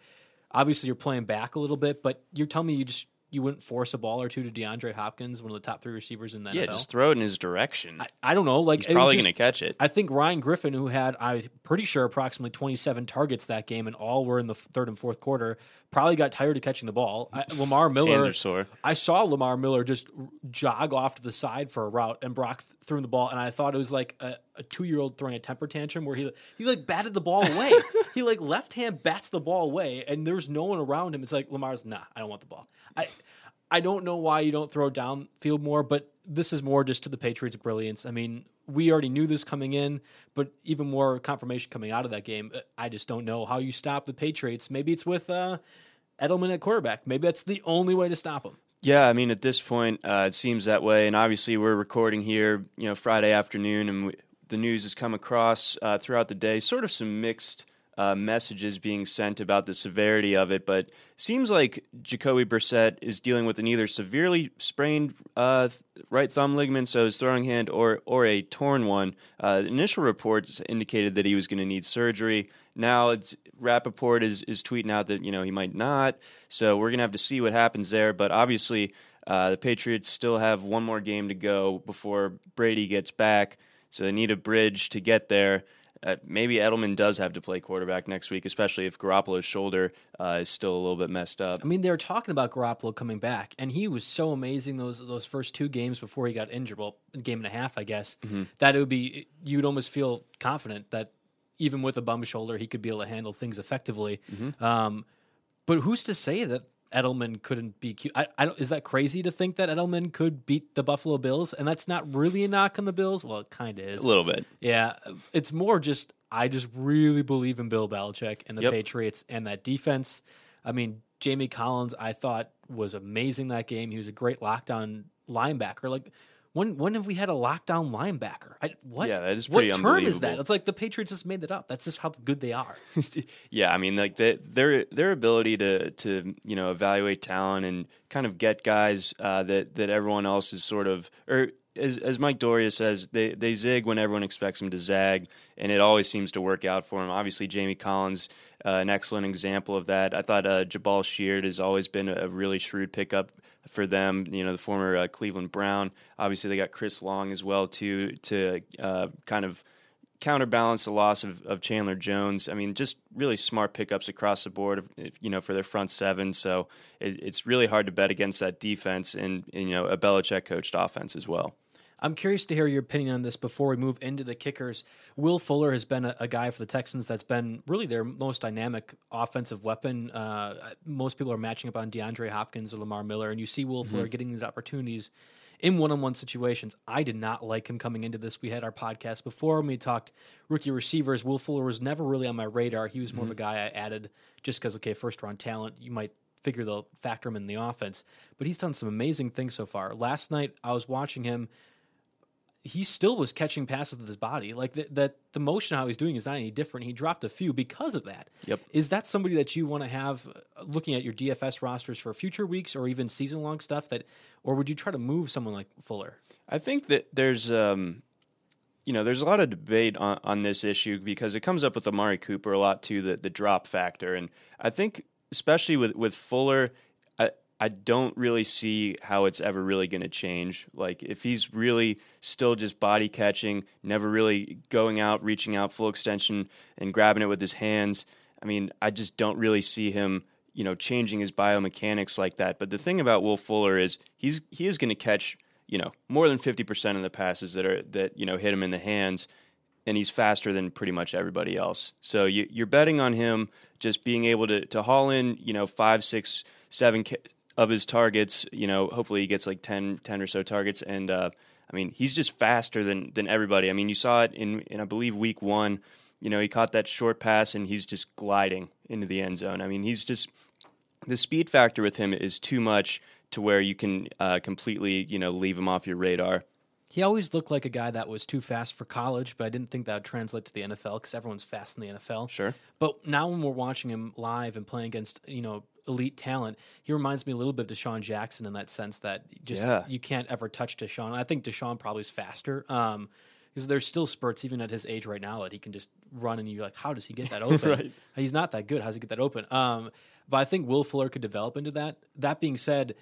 obviously 0.50 0.88
you're 0.88 0.96
playing 0.96 1.24
back 1.24 1.54
a 1.54 1.60
little 1.60 1.76
bit, 1.76 2.02
but 2.02 2.24
you're 2.32 2.46
telling 2.46 2.66
me 2.66 2.74
you 2.74 2.84
just 2.84 3.06
you 3.30 3.42
wouldn't 3.42 3.62
force 3.62 3.92
a 3.92 3.98
ball 3.98 4.22
or 4.22 4.28
two 4.28 4.42
to 4.44 4.50
DeAndre 4.50 4.94
Hopkins, 4.94 5.42
one 5.42 5.50
of 5.50 5.60
the 5.60 5.66
top 5.66 5.82
three 5.82 5.92
receivers 5.92 6.34
in 6.34 6.44
the 6.44 6.52
yeah, 6.52 6.66
NFL? 6.66 6.72
just 6.72 6.90
throw 6.90 7.10
it 7.10 7.12
in 7.12 7.20
his 7.20 7.38
direction. 7.38 8.00
I, 8.00 8.06
I 8.22 8.34
don't 8.34 8.44
know. 8.46 8.60
Like 8.60 8.84
he's 8.84 8.94
probably 8.94 9.16
going 9.16 9.24
to 9.26 9.32
catch 9.32 9.62
it. 9.62 9.76
I 9.80 9.88
think 9.88 10.10
Ryan 10.10 10.40
Griffin, 10.40 10.72
who 10.72 10.86
had 10.86 11.16
I'm 11.18 11.42
pretty 11.62 11.84
sure 11.84 12.04
approximately 12.04 12.50
27 12.50 13.06
targets 13.06 13.46
that 13.46 13.66
game, 13.66 13.86
and 13.86 13.96
all 13.96 14.24
were 14.24 14.38
in 14.38 14.46
the 14.46 14.54
third 14.54 14.88
and 14.88 14.98
fourth 14.98 15.20
quarter, 15.20 15.58
probably 15.90 16.16
got 16.16 16.32
tired 16.32 16.56
of 16.56 16.62
catching 16.62 16.86
the 16.86 16.92
ball. 16.92 17.28
I, 17.32 17.44
Lamar 17.54 17.88
Miller, 17.88 18.12
hands 18.12 18.26
are 18.26 18.32
sore. 18.32 18.66
I 18.82 18.94
saw 18.94 19.22
Lamar 19.22 19.56
Miller 19.56 19.84
just 19.84 20.08
jog 20.50 20.92
off 20.92 21.16
to 21.16 21.22
the 21.22 21.32
side 21.32 21.70
for 21.70 21.84
a 21.84 21.88
route, 21.88 22.18
and 22.22 22.34
Brock 22.34 22.64
th- 22.66 22.76
threw 22.84 22.98
him 22.98 23.02
the 23.02 23.08
ball, 23.08 23.28
and 23.28 23.38
I 23.38 23.50
thought 23.50 23.74
it 23.74 23.78
was 23.78 23.90
like 23.90 24.14
a, 24.20 24.36
a 24.56 24.62
two 24.62 24.84
year 24.84 24.98
old 24.98 25.18
throwing 25.18 25.34
a 25.34 25.38
temper 25.38 25.66
tantrum 25.66 26.04
where 26.04 26.16
he 26.16 26.30
he 26.58 26.64
like 26.64 26.86
batted 26.86 27.14
the 27.14 27.20
ball 27.20 27.44
away. 27.44 27.72
he 28.14 28.22
like 28.22 28.40
left 28.40 28.74
hand 28.74 29.02
bats 29.02 29.28
the 29.28 29.40
ball 29.40 29.70
away, 29.70 30.04
and 30.06 30.26
there's 30.26 30.48
no 30.48 30.64
one 30.64 30.78
around 30.78 31.14
him. 31.14 31.22
It's 31.22 31.32
like 31.32 31.50
Lamar's 31.50 31.84
nah, 31.84 32.02
I 32.14 32.20
don't 32.20 32.28
want 32.28 32.40
the 32.40 32.46
ball. 32.46 32.66
I 32.96 33.08
I 33.70 33.80
don't 33.80 34.04
know 34.04 34.16
why 34.16 34.40
you 34.40 34.52
don't 34.52 34.70
throw 34.70 34.90
downfield 34.90 35.60
more, 35.60 35.82
but 35.82 36.12
this 36.24 36.52
is 36.52 36.62
more 36.62 36.84
just 36.84 37.04
to 37.04 37.08
the 37.08 37.16
Patriots' 37.16 37.56
brilliance. 37.56 38.06
I 38.06 38.10
mean, 38.10 38.44
we 38.66 38.90
already 38.90 39.08
knew 39.08 39.26
this 39.26 39.44
coming 39.44 39.72
in, 39.72 40.00
but 40.34 40.52
even 40.64 40.88
more 40.88 41.18
confirmation 41.18 41.70
coming 41.70 41.90
out 41.90 42.04
of 42.04 42.10
that 42.10 42.24
game. 42.24 42.52
Uh, 42.54 42.60
I 42.76 42.88
just 42.88 43.08
don't 43.08 43.24
know 43.24 43.46
how 43.46 43.58
you 43.58 43.72
stop 43.72 44.06
the 44.06 44.14
Patriots. 44.14 44.70
Maybe 44.70 44.92
it's 44.92 45.06
with 45.06 45.30
uh, 45.30 45.58
Edelman 46.20 46.52
at 46.52 46.60
quarterback. 46.60 47.06
Maybe 47.06 47.26
that's 47.26 47.42
the 47.42 47.62
only 47.64 47.94
way 47.94 48.08
to 48.08 48.16
stop 48.16 48.42
them. 48.42 48.56
Yeah, 48.82 49.08
I 49.08 49.12
mean, 49.12 49.30
at 49.30 49.42
this 49.42 49.60
point, 49.60 50.00
uh, 50.04 50.24
it 50.28 50.34
seems 50.34 50.66
that 50.66 50.82
way. 50.82 51.06
And 51.06 51.16
obviously, 51.16 51.56
we're 51.56 51.74
recording 51.74 52.22
here, 52.22 52.66
you 52.76 52.84
know, 52.84 52.94
Friday 52.94 53.32
afternoon, 53.32 53.88
and 53.88 54.06
we, 54.06 54.14
the 54.48 54.56
news 54.56 54.82
has 54.84 54.94
come 54.94 55.14
across 55.14 55.76
uh, 55.82 55.98
throughout 55.98 56.28
the 56.28 56.34
day. 56.34 56.60
Sort 56.60 56.84
of 56.84 56.92
some 56.92 57.20
mixed 57.20 57.66
uh, 57.96 58.14
messages 58.14 58.78
being 58.78 59.06
sent 59.06 59.40
about 59.40 59.66
the 59.66 59.74
severity 59.74 60.36
of 60.36 60.50
it, 60.50 60.66
but 60.66 60.90
seems 61.16 61.50
like 61.50 61.84
Jacoby 62.02 62.44
Brissett 62.44 62.98
is 63.00 63.20
dealing 63.20 63.46
with 63.46 63.58
an 63.58 63.66
either 63.66 63.86
severely 63.86 64.50
sprained 64.58 65.14
uh, 65.36 65.68
right 66.10 66.30
thumb 66.30 66.56
ligament, 66.56 66.88
so 66.88 67.06
his 67.06 67.16
throwing 67.16 67.44
hand, 67.44 67.70
or 67.70 68.02
or 68.04 68.26
a 68.26 68.42
torn 68.42 68.86
one. 68.86 69.14
Uh, 69.40 69.62
initial 69.66 70.02
reports 70.02 70.60
indicated 70.68 71.14
that 71.14 71.26
he 71.26 71.34
was 71.34 71.46
going 71.46 71.58
to 71.58 71.64
need 71.64 71.84
surgery. 71.84 72.50
Now 72.74 73.10
it's 73.10 73.34
Rapoport 73.58 74.22
is 74.22 74.42
is 74.42 74.62
tweeting 74.62 74.90
out 74.90 75.06
that 75.06 75.24
you 75.24 75.32
know 75.32 75.42
he 75.42 75.50
might 75.50 75.74
not. 75.74 76.18
So 76.48 76.76
we're 76.76 76.90
gonna 76.90 77.02
have 77.02 77.12
to 77.12 77.18
see 77.18 77.40
what 77.40 77.52
happens 77.52 77.90
there. 77.90 78.12
But 78.12 78.30
obviously, 78.30 78.92
uh, 79.26 79.50
the 79.50 79.56
Patriots 79.56 80.08
still 80.08 80.38
have 80.38 80.62
one 80.62 80.82
more 80.82 81.00
game 81.00 81.28
to 81.28 81.34
go 81.34 81.82
before 81.86 82.34
Brady 82.54 82.86
gets 82.86 83.10
back. 83.10 83.56
So 83.90 84.04
they 84.04 84.12
need 84.12 84.30
a 84.30 84.36
bridge 84.36 84.90
to 84.90 85.00
get 85.00 85.28
there. 85.30 85.64
Uh, 86.06 86.16
maybe 86.24 86.56
Edelman 86.56 86.94
does 86.94 87.18
have 87.18 87.32
to 87.32 87.40
play 87.40 87.58
quarterback 87.58 88.06
next 88.06 88.30
week, 88.30 88.44
especially 88.44 88.86
if 88.86 88.96
Garoppolo's 88.96 89.44
shoulder 89.44 89.92
uh, 90.20 90.38
is 90.42 90.48
still 90.48 90.72
a 90.72 90.78
little 90.78 90.96
bit 90.96 91.10
messed 91.10 91.42
up. 91.42 91.62
I 91.64 91.66
mean, 91.66 91.80
they 91.80 91.90
were 91.90 91.96
talking 91.96 92.30
about 92.30 92.52
Garoppolo 92.52 92.94
coming 92.94 93.18
back, 93.18 93.56
and 93.58 93.72
he 93.72 93.88
was 93.88 94.04
so 94.04 94.30
amazing 94.30 94.76
those 94.76 95.04
those 95.04 95.26
first 95.26 95.54
two 95.54 95.68
games 95.68 95.98
before 95.98 96.28
he 96.28 96.32
got 96.32 96.52
injured. 96.52 96.78
Well, 96.78 96.96
a 97.12 97.18
game 97.18 97.38
and 97.38 97.46
a 97.46 97.50
half, 97.50 97.76
I 97.76 97.82
guess. 97.82 98.16
Mm-hmm. 98.24 98.44
That 98.58 98.76
it 98.76 98.78
would 98.78 98.88
be 98.88 99.26
you'd 99.44 99.64
almost 99.64 99.90
feel 99.90 100.24
confident 100.38 100.92
that 100.92 101.10
even 101.58 101.82
with 101.82 101.96
a 101.96 102.02
bum 102.02 102.22
shoulder, 102.22 102.56
he 102.56 102.68
could 102.68 102.82
be 102.82 102.90
able 102.90 103.00
to 103.00 103.08
handle 103.08 103.32
things 103.32 103.58
effectively. 103.58 104.20
Mm-hmm. 104.32 104.62
Um, 104.62 105.06
but 105.66 105.80
who's 105.80 106.04
to 106.04 106.14
say 106.14 106.44
that 106.44 106.62
Edelman 106.96 107.42
couldn't 107.42 107.78
be 107.78 107.92
cute? 107.94 108.12
I, 108.16 108.26
I 108.38 108.46
is 108.58 108.70
that 108.70 108.82
crazy 108.82 109.22
to 109.22 109.30
think 109.30 109.56
that 109.56 109.68
Edelman 109.68 110.12
could 110.12 110.46
beat 110.46 110.74
the 110.74 110.82
Buffalo 110.82 111.18
Bills? 111.18 111.52
And 111.52 111.68
that's 111.68 111.86
not 111.86 112.12
really 112.14 112.42
a 112.44 112.48
knock 112.48 112.78
on 112.78 112.86
the 112.86 112.92
Bills. 112.92 113.24
Well, 113.24 113.40
it 113.40 113.50
kind 113.50 113.78
of 113.78 113.84
is 113.86 114.02
a 114.02 114.06
little 114.06 114.24
bit. 114.24 114.46
Yeah, 114.60 114.94
it's 115.32 115.52
more 115.52 115.78
just 115.78 116.14
I 116.32 116.48
just 116.48 116.68
really 116.74 117.22
believe 117.22 117.60
in 117.60 117.68
Bill 117.68 117.88
Belichick 117.88 118.42
and 118.46 118.56
the 118.56 118.62
Yep. 118.62 118.72
Patriots 118.72 119.24
and 119.28 119.46
that 119.46 119.62
defense. 119.62 120.22
I 120.64 120.72
mean, 120.72 121.02
Jamie 121.20 121.48
Collins, 121.48 121.94
I 121.98 122.12
thought 122.12 122.50
was 122.68 122.94
amazing 122.94 123.48
that 123.48 123.66
game. 123.68 123.90
He 123.90 123.98
was 123.98 124.08
a 124.08 124.12
great 124.12 124.40
lockdown 124.40 125.04
linebacker. 125.28 125.88
Like 125.90 126.10
when 126.56 126.78
when 126.78 126.94
have 126.94 127.06
we 127.06 127.12
had 127.12 127.28
a 127.28 127.34
lockdown 127.34 127.90
linebacker? 127.90 128.54
I, 128.62 128.70
what? 128.82 129.10
Yeah, 129.10 129.20
that 129.20 129.36
is 129.36 129.46
pretty 129.46 129.72
what 129.72 129.80
term 129.82 130.04
is 130.04 130.20
that? 130.20 130.38
It's 130.38 130.48
like 130.48 130.64
the 130.64 130.72
Patriots 130.72 131.10
just 131.10 131.26
made 131.26 131.42
that 131.42 131.52
up. 131.52 131.68
That's 131.68 131.84
just 131.84 131.98
how 131.98 132.14
good 132.24 132.40
they 132.40 132.54
are. 132.54 132.78
yeah, 133.50 133.74
I 133.74 133.76
mean, 133.76 133.94
like 133.94 134.16
the, 134.16 134.38
their 134.42 134.86
their 134.86 135.12
ability 135.12 135.58
to 135.58 135.90
to 135.90 136.34
you 136.44 136.56
know 136.56 136.70
evaluate 136.70 137.20
talent 137.20 137.66
and 137.66 137.86
kind 138.08 138.24
of 138.24 138.38
get 138.38 138.64
guys 138.64 139.12
uh, 139.20 139.42
that 139.42 139.74
that 139.74 139.90
everyone 139.90 140.26
else 140.26 140.54
is 140.54 140.64
sort 140.64 140.86
of 140.86 141.10
or 141.28 141.48
as 141.76 141.98
as 141.98 142.18
Mike 142.18 142.38
Doria 142.38 142.70
says, 142.70 143.08
they 143.08 143.34
they 143.34 143.54
zig 143.54 143.84
when 143.84 143.98
everyone 143.98 144.22
expects 144.22 144.60
them 144.60 144.70
to 144.70 144.78
zag, 144.78 145.28
and 145.58 145.70
it 145.70 145.82
always 145.82 146.08
seems 146.08 146.32
to 146.32 146.40
work 146.40 146.64
out 146.64 146.86
for 146.86 147.02
them. 147.02 147.10
Obviously, 147.10 147.46
Jamie 147.46 147.74
Collins, 147.74 148.30
uh, 148.64 148.70
an 148.70 148.88
excellent 148.88 149.26
example 149.26 149.76
of 149.76 149.86
that. 149.86 150.14
I 150.14 150.22
thought 150.22 150.46
uh, 150.46 150.64
Jabaal 150.64 151.04
Sheard 151.04 151.44
has 151.44 151.60
always 151.60 151.86
been 151.86 152.08
a 152.08 152.28
really 152.28 152.58
shrewd 152.58 152.94
pickup 152.94 153.30
for 153.68 153.86
them. 153.86 154.26
You 154.30 154.44
know, 154.44 154.52
the 154.52 154.58
former 154.58 154.96
uh, 154.96 155.08
Cleveland 155.08 155.52
Brown. 155.52 155.90
Obviously, 156.18 156.48
they 156.48 156.56
got 156.56 156.70
Chris 156.70 157.02
Long 157.02 157.32
as 157.32 157.42
well 157.44 157.66
too 157.68 158.12
to 158.22 158.60
uh, 158.78 159.08
kind 159.24 159.44
of 159.44 159.62
counterbalance 160.18 160.86
the 160.86 160.92
loss 160.92 161.24
of, 161.24 161.44
of 161.44 161.60
Chandler 161.60 161.94
Jones. 161.94 162.48
I 162.48 162.54
mean, 162.54 162.74
just 162.74 162.96
really 163.14 163.36
smart 163.36 163.74
pickups 163.74 164.08
across 164.08 164.44
the 164.44 164.50
board, 164.50 164.88
you 165.20 165.28
know, 165.28 165.42
for 165.42 165.52
their 165.52 165.62
front 165.62 165.90
seven. 165.90 166.32
So 166.32 166.68
it, 167.00 167.22
it's 167.22 167.46
really 167.46 167.66
hard 167.66 167.86
to 167.86 167.92
bet 167.92 168.10
against 168.10 168.40
that 168.40 168.58
defense 168.58 169.14
and, 169.14 169.44
and, 169.52 169.68
you 169.68 169.74
know, 169.74 169.86
a 169.86 169.98
Belichick 169.98 170.46
coached 170.46 170.74
offense 170.76 171.16
as 171.16 171.28
well. 171.28 171.54
I'm 171.98 172.14
curious 172.14 172.44
to 172.46 172.54
hear 172.54 172.66
your 172.66 172.80
opinion 172.80 173.14
on 173.14 173.22
this 173.22 173.36
before 173.36 173.68
we 173.68 173.76
move 173.76 173.98
into 174.02 174.22
the 174.22 174.34
kickers. 174.34 174.84
Will 175.16 175.38
Fuller 175.38 175.72
has 175.72 175.84
been 175.84 176.04
a, 176.04 176.14
a 176.20 176.28
guy 176.28 176.50
for 176.50 176.58
the 176.58 176.66
Texans 176.66 177.06
that's 177.06 177.22
been 177.22 177.62
really 177.66 177.86
their 177.86 178.04
most 178.04 178.42
dynamic 178.42 178.94
offensive 179.10 179.64
weapon. 179.64 180.10
Uh, 180.10 180.72
most 180.84 181.16
people 181.16 181.32
are 181.32 181.38
matching 181.38 181.68
up 181.68 181.76
on 181.76 181.90
DeAndre 181.90 182.28
Hopkins 182.28 182.74
or 182.74 182.78
Lamar 182.78 183.02
Miller, 183.02 183.30
and 183.30 183.40
you 183.40 183.46
see 183.46 183.64
Will 183.64 183.84
Fuller 183.84 184.08
getting 184.08 184.30
these 184.30 184.42
opportunities 184.42 185.10
in 185.60 185.78
one-on-one 185.78 186.14
situations. 186.14 186.76
I 186.86 187.02
did 187.02 187.16
not 187.16 187.42
like 187.42 187.68
him 187.68 187.78
coming 187.78 188.04
into 188.04 188.18
this. 188.18 188.42
We 188.42 188.50
had 188.50 188.62
our 188.62 188.72
podcast 188.72 189.24
before 189.24 189.58
when 189.58 189.68
we 189.68 189.78
talked 189.78 190.12
rookie 190.50 190.70
receivers. 190.70 191.24
Will 191.24 191.38
Fuller 191.38 191.64
was 191.64 191.80
never 191.80 192.04
really 192.04 192.26
on 192.26 192.36
my 192.36 192.44
radar. 192.44 192.88
He 192.88 193.00
was 193.00 193.14
more 193.14 193.24
mm-hmm. 193.24 193.32
of 193.32 193.38
a 193.38 193.42
guy 193.42 193.54
I 193.64 193.68
added 193.68 194.10
just 194.42 194.60
because 194.60 194.76
okay, 194.76 194.92
first 194.92 195.22
round 195.22 195.38
talent. 195.38 195.76
You 195.80 195.90
might 195.90 196.12
figure 196.42 196.64
they'll 196.64 196.88
factor 197.00 197.28
him 197.28 197.36
in 197.36 197.46
the 197.46 197.54
offense, 197.54 198.04
but 198.38 198.46
he's 198.46 198.58
done 198.58 198.72
some 198.72 198.88
amazing 198.88 199.30
things 199.30 199.54
so 199.54 199.66
far. 199.66 199.94
Last 199.94 200.30
night 200.30 200.54
I 200.62 200.72
was 200.72 200.88
watching 200.88 201.24
him 201.24 201.48
he 202.66 202.84
still 202.84 203.16
was 203.16 203.32
catching 203.32 203.66
passes 203.66 203.98
with 203.98 204.08
his 204.08 204.16
body. 204.16 204.52
Like 204.52 204.72
that, 204.72 204.94
the, 204.94 205.12
the 205.32 205.40
motion 205.40 205.76
how 205.76 205.86
he's 205.86 205.96
doing 205.96 206.16
is 206.16 206.26
not 206.26 206.34
any 206.34 206.50
different. 206.50 206.84
He 206.84 206.92
dropped 206.92 207.22
a 207.24 207.28
few 207.28 207.52
because 207.52 207.94
of 207.94 208.04
that. 208.04 208.28
Yep. 208.46 208.60
Is 208.72 208.88
that 208.88 209.06
somebody 209.06 209.36
that 209.36 209.54
you 209.54 209.66
want 209.66 209.84
to 209.84 209.88
have 209.88 210.26
uh, 210.26 210.62
looking 210.64 210.94
at 210.94 211.04
your 211.04 211.12
DFS 211.12 211.62
rosters 211.62 211.98
for 211.98 212.12
future 212.12 212.44
weeks 212.44 212.74
or 212.74 212.88
even 212.88 213.08
season 213.08 213.42
long 213.42 213.60
stuff 213.60 213.88
that, 213.90 214.04
or 214.42 214.54
would 214.54 214.68
you 214.68 214.74
try 214.74 214.90
to 214.90 214.98
move 214.98 215.30
someone 215.30 215.54
like 215.54 215.68
Fuller? 215.82 216.18
I 216.48 216.58
think 216.58 216.86
that 216.86 217.06
there's, 217.12 217.50
um, 217.52 218.02
you 218.84 218.92
know, 218.92 219.04
there's 219.04 219.20
a 219.20 219.26
lot 219.26 219.40
of 219.40 219.50
debate 219.50 219.96
on, 219.96 220.18
on 220.24 220.40
this 220.40 220.64
issue 220.64 220.98
because 220.98 221.34
it 221.34 221.40
comes 221.40 221.62
up 221.62 221.74
with 221.74 221.86
Amari 221.86 222.18
Cooper 222.18 222.52
a 222.52 222.58
lot 222.58 222.82
too, 222.82 223.00
the, 223.00 223.16
the 223.16 223.30
drop 223.30 223.66
factor. 223.66 224.14
And 224.14 224.28
I 224.60 224.70
think 224.70 225.04
especially 225.30 225.76
with, 225.76 225.94
with 225.94 226.14
Fuller, 226.14 226.72
I 227.58 227.68
don't 227.68 228.16
really 228.16 228.44
see 228.44 228.96
how 229.00 229.24
it's 229.24 229.40
ever 229.40 229.62
really 229.62 229.86
going 229.86 230.02
to 230.02 230.08
change. 230.08 230.66
Like 230.74 231.02
if 231.02 231.22
he's 231.22 231.54
really 231.54 231.98
still 232.20 232.54
just 232.54 232.78
body 232.78 233.08
catching, 233.08 233.64
never 233.82 234.08
really 234.08 234.58
going 234.68 235.00
out, 235.00 235.24
reaching 235.24 235.56
out 235.56 235.72
full 235.72 235.88
extension 235.88 236.48
and 236.76 236.92
grabbing 236.92 237.22
it 237.22 237.26
with 237.26 237.40
his 237.40 237.54
hands. 237.54 238.04
I 238.42 238.46
mean, 238.46 238.70
I 238.82 238.90
just 238.90 239.16
don't 239.16 239.38
really 239.38 239.62
see 239.62 239.90
him, 239.90 240.24
you 240.52 240.64
know, 240.64 240.74
changing 240.74 241.20
his 241.20 241.32
biomechanics 241.32 242.18
like 242.18 242.36
that. 242.36 242.58
But 242.58 242.68
the 242.68 242.78
thing 242.78 243.00
about 243.00 243.22
Will 243.22 243.38
Fuller 243.38 243.78
is 243.78 243.96
he's 244.16 244.42
he 244.50 244.66
is 244.66 244.76
going 244.76 244.90
to 244.90 244.94
catch, 244.94 245.38
you 245.66 245.78
know, 245.78 245.92
more 246.08 246.28
than 246.28 246.38
50% 246.38 246.96
of 246.96 247.02
the 247.02 247.10
passes 247.10 247.54
that 247.54 247.64
are 247.64 247.80
that, 247.82 248.18
you 248.18 248.26
know, 248.26 248.36
hit 248.36 248.52
him 248.52 248.62
in 248.62 248.70
the 248.70 248.78
hands 248.78 249.28
and 249.86 249.96
he's 249.96 250.10
faster 250.10 250.52
than 250.52 250.70
pretty 250.70 250.92
much 250.92 251.14
everybody 251.14 251.56
else. 251.56 251.92
So 252.00 252.26
you, 252.26 252.64
are 252.64 252.66
betting 252.66 253.00
on 253.00 253.14
him 253.14 253.48
just 253.78 254.04
being 254.04 254.26
able 254.26 254.46
to 254.48 254.66
to 254.66 254.82
haul 254.82 255.08
in, 255.08 255.38
you 255.40 255.54
know, 255.54 255.66
five, 255.66 256.04
six, 256.04 256.44
seven 256.68 257.02
of 257.56 257.68
his 257.68 257.86
targets. 257.86 258.46
You 258.52 258.66
know, 258.66 258.88
hopefully 258.88 259.22
he 259.22 259.26
gets 259.26 259.46
like 259.46 259.62
10, 259.62 260.00
10 260.02 260.22
or 260.22 260.26
so 260.26 260.42
targets. 260.42 260.82
And 260.82 261.10
uh, 261.10 261.30
I 261.70 261.76
mean, 261.76 261.92
he's 261.92 262.14
just 262.14 262.38
faster 262.38 262.84
than 262.84 263.12
than 263.14 263.28
everybody. 263.28 263.70
I 263.70 263.72
mean, 263.72 263.88
you 263.88 263.94
saw 263.94 264.22
it 264.22 264.32
in, 264.34 264.60
in 264.62 264.80
I 264.80 264.84
believe 264.84 265.14
week 265.14 265.42
one. 265.42 265.80
You 266.20 266.30
know, 266.30 266.40
he 266.40 266.48
caught 266.48 266.72
that 266.72 266.88
short 266.88 267.20
pass 267.20 267.54
and 267.54 267.66
he's 267.66 267.84
just 267.84 268.14
gliding 268.16 268.68
into 268.88 269.06
the 269.06 269.20
end 269.20 269.38
zone. 269.38 269.60
I 269.60 269.68
mean, 269.68 269.82
he's 269.82 270.04
just 270.04 270.28
the 271.06 271.16
speed 271.16 271.50
factor 271.50 271.82
with 271.82 271.96
him 271.96 272.12
is 272.12 272.38
too 272.38 272.60
much 272.60 273.02
to 273.32 273.40
where 273.40 273.60
you 273.60 273.74
can 273.74 274.08
uh, 274.18 274.40
completely 274.42 275.04
you 275.04 275.18
know 275.18 275.30
leave 275.30 275.58
him 275.58 275.68
off 275.68 275.86
your 275.86 275.96
radar. 275.96 276.44
He 276.88 277.02
always 277.02 277.34
looked 277.34 277.50
like 277.50 277.64
a 277.64 277.70
guy 277.70 277.90
that 277.90 278.08
was 278.08 278.24
too 278.24 278.40
fast 278.40 278.74
for 278.74 278.84
college, 278.84 279.36
but 279.36 279.44
I 279.44 279.48
didn't 279.48 279.70
think 279.70 279.86
that 279.86 279.94
would 279.94 280.04
translate 280.04 280.44
to 280.46 280.52
the 280.52 280.62
NFL 280.62 281.00
because 281.00 281.14
everyone's 281.14 281.44
fast 281.44 281.76
in 281.76 281.82
the 281.82 281.98
NFL. 281.98 282.30
Sure. 282.30 282.54
But 282.78 283.06
now 283.06 283.28
when 283.28 283.42
we're 283.42 283.50
watching 283.50 283.90
him 283.90 284.12
live 284.16 284.56
and 284.56 284.66
playing 284.66 284.86
against, 284.86 285.20
you 285.26 285.42
know, 285.42 285.64
elite 285.88 286.16
talent, 286.16 286.58
he 286.82 286.92
reminds 286.92 287.26
me 287.26 287.32
a 287.32 287.36
little 287.36 287.52
bit 287.52 287.70
of 287.70 287.76
DeSean 287.76 288.00
Jackson 288.00 288.46
in 288.46 288.52
that 288.52 288.70
sense 288.70 289.00
that 289.00 289.24
just 289.44 289.64
yeah. 289.64 289.84
you 289.88 289.98
can't 289.98 290.28
ever 290.28 290.48
touch 290.48 290.76
DeSean. 290.76 291.12
I 291.12 291.24
think 291.24 291.44
DeSean 291.44 291.78
probably 291.78 292.02
is 292.02 292.10
faster. 292.10 292.64
Um, 292.68 293.08
because 293.56 293.68
there's 293.68 293.86
still 293.86 294.06
spurts 294.06 294.44
even 294.44 294.60
at 294.60 294.70
his 294.70 294.84
age 294.84 295.06
right 295.06 295.20
now 295.20 295.42
that 295.42 295.50
he 295.50 295.58
can 295.58 295.72
just 295.72 295.88
run 296.12 296.38
and 296.38 296.46
you're 296.46 296.62
like, 296.62 296.76
how 296.76 296.92
does 296.92 297.06
he 297.06 297.14
get 297.14 297.30
that 297.30 297.42
open? 297.42 297.70
right. 297.70 297.92
He's 298.14 298.32
not 298.32 298.50
that 298.50 298.66
good. 298.66 298.82
How 298.82 298.88
does 298.88 298.96
he 298.96 299.00
get 299.00 299.08
that 299.08 299.18
open? 299.18 299.46
Um, 299.50 299.90
but 300.28 300.36
I 300.36 300.44
think 300.44 300.68
Will 300.68 300.84
Fuller 300.84 301.08
could 301.08 301.22
develop 301.22 301.56
into 301.56 301.70
that. 301.70 301.96
That 302.16 302.38
being 302.38 302.58
said, 302.58 302.96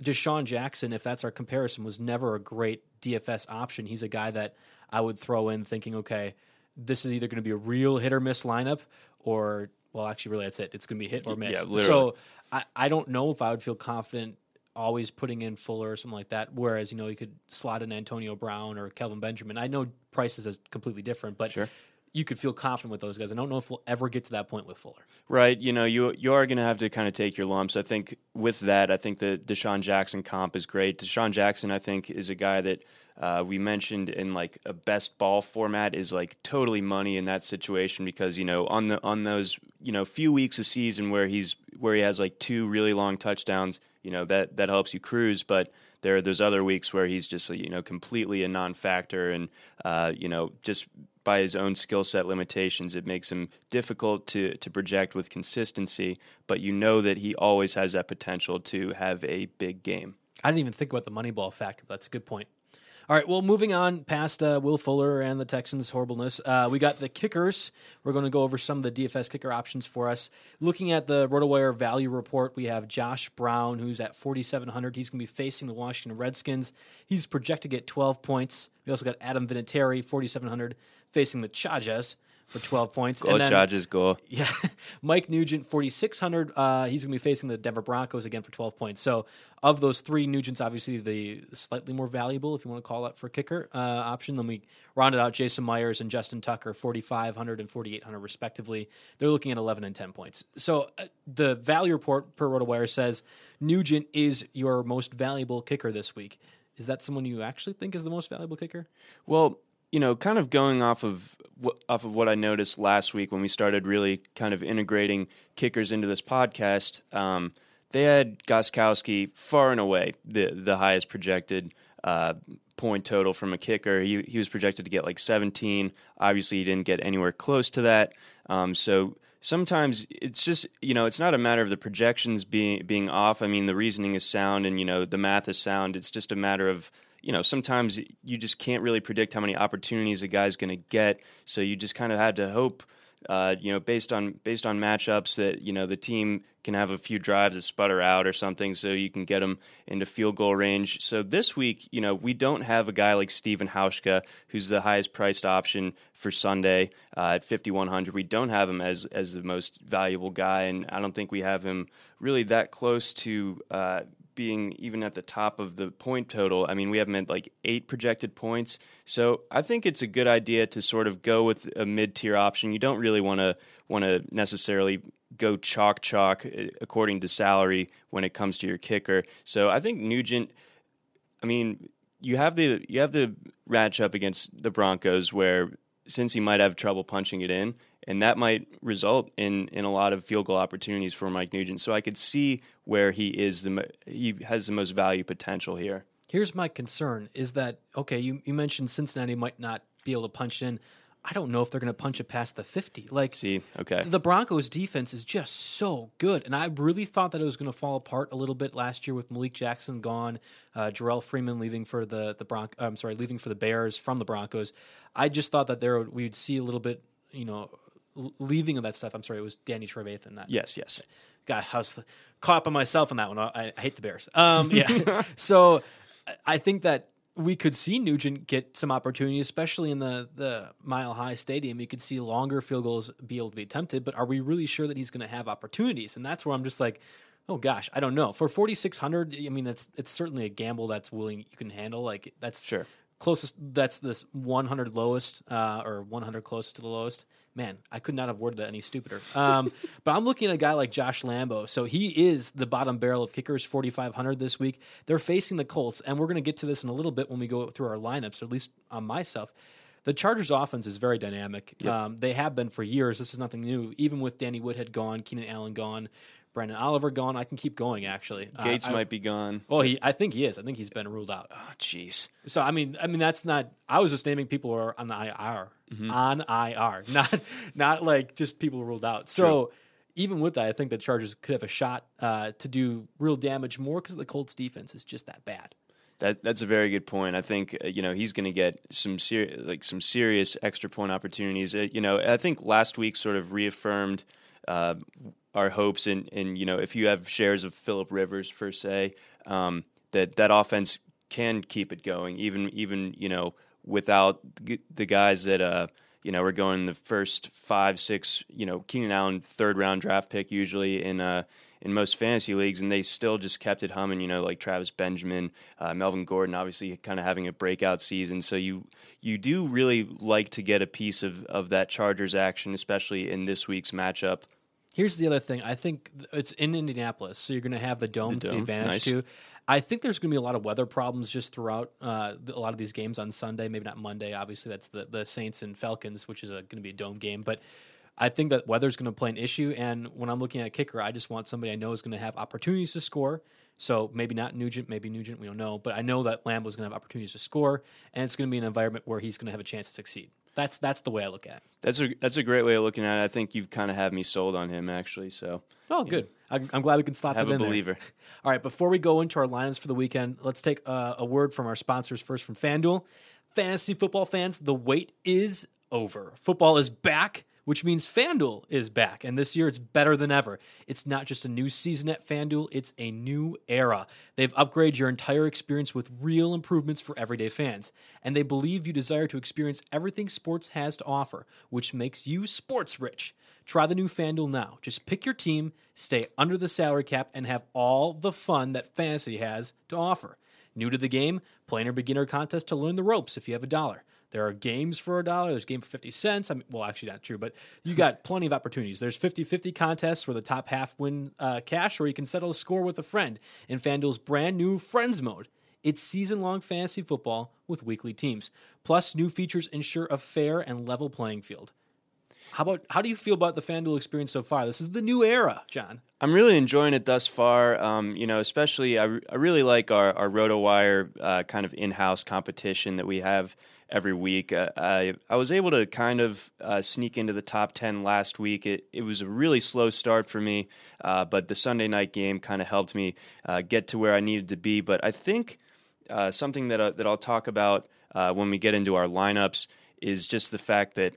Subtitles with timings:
[0.00, 3.86] DeSean Jackson, if that's our comparison, was never a great DFS option.
[3.86, 4.54] He's a guy that
[4.90, 6.34] I would throw in thinking, okay,
[6.76, 8.80] this is either going to be a real hit or miss lineup,
[9.20, 10.72] or well, actually, really, that's it.
[10.74, 11.52] It's going to be hit or miss.
[11.52, 11.84] Yeah, literally.
[11.84, 12.14] So
[12.52, 14.36] I, I don't know if I would feel confident
[14.76, 16.52] always putting in Fuller or something like that.
[16.52, 19.56] Whereas, you know, you could slot in Antonio Brown or Kelvin Benjamin.
[19.56, 21.68] I know prices is completely different, but sure.
[22.16, 23.30] You could feel confident with those guys.
[23.30, 25.04] I don't know if we'll ever get to that point with Fuller.
[25.28, 25.58] Right.
[25.58, 27.76] You know, you you are going to have to kind of take your lumps.
[27.76, 30.98] I think with that, I think the DeSean Jackson comp is great.
[30.98, 32.82] DeSean Jackson, I think, is a guy that
[33.20, 37.42] uh, we mentioned in like a best ball format is like totally money in that
[37.42, 41.26] situation because you know on the on those you know few weeks a season where
[41.26, 45.00] he's where he has like two really long touchdowns you know that that helps you
[45.00, 45.72] cruise but
[46.06, 49.48] there are those other weeks where he's just you know completely a non-factor and
[49.84, 50.86] uh, you know just
[51.24, 56.16] by his own skill set limitations it makes him difficult to to project with consistency
[56.46, 60.50] but you know that he always has that potential to have a big game I
[60.50, 61.84] didn't even think about the money ball factor.
[61.88, 62.46] That's a good point.
[63.08, 66.80] All right, well, moving on past uh, Will Fuller and the Texans' horribleness, uh, we
[66.80, 67.70] got the kickers.
[68.02, 70.28] We're going to go over some of the DFS kicker options for us.
[70.58, 74.96] Looking at the RotoWire value report, we have Josh Brown, who's at 4,700.
[74.96, 76.72] He's going to be facing the Washington Redskins.
[77.06, 78.70] He's projected to get 12 points.
[78.84, 80.74] We also got Adam Vinatieri, 4,700,
[81.12, 83.22] facing the Chargers for 12 points.
[83.22, 84.16] Go and then, Chargers, go.
[84.28, 84.48] Yeah.
[85.02, 86.52] Mike Nugent, 4,600.
[86.54, 89.00] Uh, he's going to be facing the Denver Broncos again for 12 points.
[89.00, 89.26] So,
[89.62, 93.18] of those three, Nugent's obviously the slightly more valuable, if you want to call that
[93.18, 94.36] for kicker uh, option.
[94.36, 94.62] Then we
[94.94, 98.88] rounded out Jason Myers and Justin Tucker, 4,500 and 4,800 respectively.
[99.18, 100.44] They're looking at 11 and 10 points.
[100.56, 103.22] So, uh, the value report per RotoWire says
[103.60, 106.38] Nugent is your most valuable kicker this week.
[106.76, 108.86] Is that someone you actually think is the most valuable kicker?
[109.26, 109.58] Well,
[109.96, 111.34] you know, kind of going off of
[111.88, 115.90] off of what I noticed last week when we started really kind of integrating kickers
[115.90, 117.54] into this podcast, um,
[117.92, 121.72] they had Gostkowski far and away the the highest projected
[122.04, 122.34] uh,
[122.76, 124.02] point total from a kicker.
[124.02, 125.92] He he was projected to get like 17.
[126.20, 128.12] Obviously, he didn't get anywhere close to that.
[128.50, 132.84] Um, so sometimes it's just you know it's not a matter of the projections being
[132.84, 133.40] being off.
[133.40, 135.96] I mean, the reasoning is sound and you know the math is sound.
[135.96, 136.90] It's just a matter of
[137.26, 140.76] you know, sometimes you just can't really predict how many opportunities a guy's going to
[140.76, 141.18] get.
[141.44, 142.84] So you just kind of had to hope,
[143.28, 146.90] uh, you know, based on based on matchups that you know the team can have
[146.90, 150.36] a few drives that sputter out or something, so you can get them into field
[150.36, 151.02] goal range.
[151.02, 154.82] So this week, you know, we don't have a guy like Stephen Hauschka, who's the
[154.82, 158.14] highest priced option for Sunday uh, at 5100.
[158.14, 161.40] We don't have him as as the most valuable guy, and I don't think we
[161.40, 161.88] have him
[162.20, 163.60] really that close to.
[163.68, 164.00] Uh,
[164.36, 166.66] being even at the top of the point total.
[166.68, 168.78] I mean, we have him like eight projected points.
[169.04, 172.36] So I think it's a good idea to sort of go with a mid tier
[172.36, 172.72] option.
[172.72, 173.56] You don't really want to
[173.88, 175.00] want to necessarily
[175.36, 179.24] go chalk chalk uh, according to salary when it comes to your kicker.
[179.42, 180.52] So I think Nugent.
[181.42, 181.88] I mean,
[182.20, 183.34] you have the you have the
[183.68, 185.70] matchup against the Broncos where
[186.06, 187.74] since he might have trouble punching it in,
[188.06, 191.80] and that might result in in a lot of field goal opportunities for Mike Nugent.
[191.80, 196.04] So I could see where he is the he has the most value potential here.
[196.28, 198.18] Here's my concern: is that okay?
[198.18, 200.80] You you mentioned Cincinnati might not be able to punch in.
[201.28, 203.08] I don't know if they're going to punch it past the 50.
[203.10, 204.00] Like, see, okay.
[204.06, 206.44] The Broncos defense is just so good.
[206.46, 209.08] And I really thought that it was going to fall apart a little bit last
[209.08, 210.38] year with Malik Jackson gone,
[210.76, 214.18] uh, Jerrell Freeman leaving for the, the Bronc, I'm sorry, leaving for the Bears from
[214.18, 214.72] the Broncos.
[215.16, 217.70] I just thought that there we'd see a little bit, you know,
[218.38, 219.14] leaving of that stuff.
[219.14, 220.36] I'm sorry, it was Danny Trevathan.
[220.36, 221.00] That yes, yes.
[221.46, 222.00] God, I was
[222.40, 223.38] caught by myself on that one.
[223.38, 224.28] I, I hate the Bears.
[224.34, 225.22] Um, yeah.
[225.36, 225.82] so
[226.44, 231.14] I think that we could see Nugent get some opportunity, especially in the the Mile
[231.14, 231.80] High Stadium.
[231.80, 234.66] You could see longer field goals be able to be attempted, but are we really
[234.66, 236.16] sure that he's going to have opportunities?
[236.16, 237.00] And that's where I'm just like,
[237.48, 238.32] oh gosh, I don't know.
[238.32, 242.02] For 4600, I mean, that's it's certainly a gamble that's willing you can handle.
[242.02, 242.86] Like that's sure
[243.18, 243.54] closest.
[243.58, 247.24] That's this 100 lowest uh, or 100 closest to the lowest
[247.56, 249.20] man, I could not have worded that any stupider.
[249.34, 249.72] Um,
[250.04, 251.68] but I'm looking at a guy like Josh Lambo.
[251.68, 254.80] So he is the bottom barrel of kickers, 4,500 this week.
[255.06, 257.30] They're facing the Colts, and we're going to get to this in a little bit
[257.30, 259.52] when we go through our lineups, or at least on myself.
[260.04, 261.74] The Chargers' offense is very dynamic.
[261.80, 261.92] Yep.
[261.92, 263.18] Um, they have been for years.
[263.18, 263.92] This is nothing new.
[263.98, 266.08] Even with Danny Woodhead gone, Keenan Allen gone,
[266.56, 267.36] Branden Oliver gone.
[267.36, 268.06] I can keep going.
[268.06, 269.62] Actually, uh, Gates uh, I, might be gone.
[269.68, 270.58] Well, he, I think he is.
[270.58, 271.50] I think he's been ruled out.
[271.50, 272.28] Oh, jeez.
[272.46, 273.70] So I mean, I mean that's not.
[273.88, 276.10] I was just naming people who are on the IR, mm-hmm.
[276.10, 277.40] on IR, not
[277.74, 279.28] not like just people ruled out.
[279.28, 279.44] So.
[279.44, 279.72] True.
[280.18, 283.36] Even with that, I think the Chargers could have a shot uh, to do real
[283.36, 285.74] damage more because the Colts' defense is just that bad.
[286.20, 287.36] That that's a very good point.
[287.36, 290.88] I think uh, you know he's going to get some serious like some serious extra
[290.88, 291.74] point opportunities.
[291.74, 294.24] Uh, you know, I think last week sort of reaffirmed
[294.66, 294.94] uh,
[295.56, 299.14] our hopes and and you know if you have shares of Philip Rivers per se,
[299.46, 300.98] um, that that offense
[301.28, 304.40] can keep it going even even you know without
[304.94, 305.88] the guys that uh
[306.22, 310.30] you know we're going the first five six you know Keenan Allen third round draft
[310.30, 311.42] pick usually in uh
[311.82, 314.20] in most fantasy leagues, and they still just kept it humming.
[314.20, 318.42] You know, like Travis Benjamin, uh, Melvin Gordon, obviously kind of having a breakout season.
[318.42, 318.86] So you
[319.20, 323.44] you do really like to get a piece of of that Chargers action, especially in
[323.44, 324.42] this week's matchup.
[324.96, 325.60] Here's the other thing.
[325.60, 328.40] I think it's in Indianapolis, so you're going to have the dome, the dome.
[328.40, 329.04] to the advantage nice.
[329.04, 329.24] too.
[329.68, 332.58] I think there's going to be a lot of weather problems just throughout uh, a
[332.58, 333.68] lot of these games on Sunday.
[333.68, 334.32] Maybe not Monday.
[334.32, 337.42] Obviously, that's the the Saints and Falcons, which is going to be a dome game.
[337.42, 337.60] But
[338.16, 339.74] I think that weather's going to play an issue.
[339.76, 342.18] And when I'm looking at kicker, I just want somebody I know is going to
[342.18, 343.42] have opportunities to score.
[343.76, 345.76] So maybe not Nugent, maybe Nugent, we don't know.
[345.76, 347.82] But I know that Lamb Lambo's going to have opportunities to score,
[348.14, 349.92] and it's going to be an environment where he's going to have a chance to
[349.92, 350.30] succeed.
[350.56, 351.62] That's that's the way I look at it.
[351.82, 353.24] That's a that's a great way of looking at it.
[353.24, 355.30] I think you've kind of had me sold on him actually.
[355.30, 356.28] So oh, good.
[356.50, 356.66] Know.
[356.72, 357.92] I'm glad we can slot have that in a believer.
[357.92, 358.02] There.
[358.44, 361.24] All right, before we go into our lineups for the weekend, let's take uh, a
[361.24, 362.44] word from our sponsors first.
[362.44, 363.04] From FanDuel,
[363.54, 366.32] fantasy football fans, the wait is over.
[366.40, 369.24] Football is back which means FanDuel is back.
[369.24, 370.58] And this year it's better than ever.
[370.86, 374.06] It's not just a new season at FanDuel, it's a new era.
[374.36, 377.92] They've upgraded your entire experience with real improvements for everyday fans.
[378.22, 382.46] And they believe you desire to experience everything sports has to offer, which makes you
[382.46, 383.34] sports rich.
[383.66, 384.78] Try the new FanDuel now.
[384.80, 388.94] Just pick your team, stay under the salary cap, and have all the fun that
[388.94, 390.38] fantasy has to offer.
[390.76, 391.40] New to the game?
[391.66, 394.04] Play in our beginner contest to learn the ropes if you have a dollar.
[394.30, 395.50] There are games for a dollar.
[395.50, 396.50] There's game for 50 cents.
[396.50, 399.00] I mean, well, actually, not true, but you got plenty of opportunities.
[399.00, 402.50] There's 50 50 contests where the top half win uh, cash, or you can settle
[402.50, 405.48] a score with a friend in FanDuel's brand new Friends Mode.
[405.82, 408.50] It's season long fantasy football with weekly teams.
[408.82, 411.72] Plus, new features ensure a fair and level playing field.
[412.52, 414.66] How about how do you feel about the FanDuel experience so far?
[414.66, 416.00] This is the new era, John.
[416.20, 417.80] I'm really enjoying it thus far.
[417.82, 422.24] Um, you know, especially I, I really like our, our RotoWire uh, kind of in-house
[422.24, 423.56] competition that we have
[423.88, 424.52] every week.
[424.52, 428.38] Uh, I I was able to kind of uh, sneak into the top ten last
[428.38, 428.66] week.
[428.66, 430.68] It it was a really slow start for me,
[431.02, 434.20] uh, but the Sunday night game kind of helped me uh, get to where I
[434.20, 434.80] needed to be.
[434.80, 435.58] But I think
[436.10, 439.66] uh, something that uh, that I'll talk about when we get into our lineups
[440.00, 441.16] is just the fact that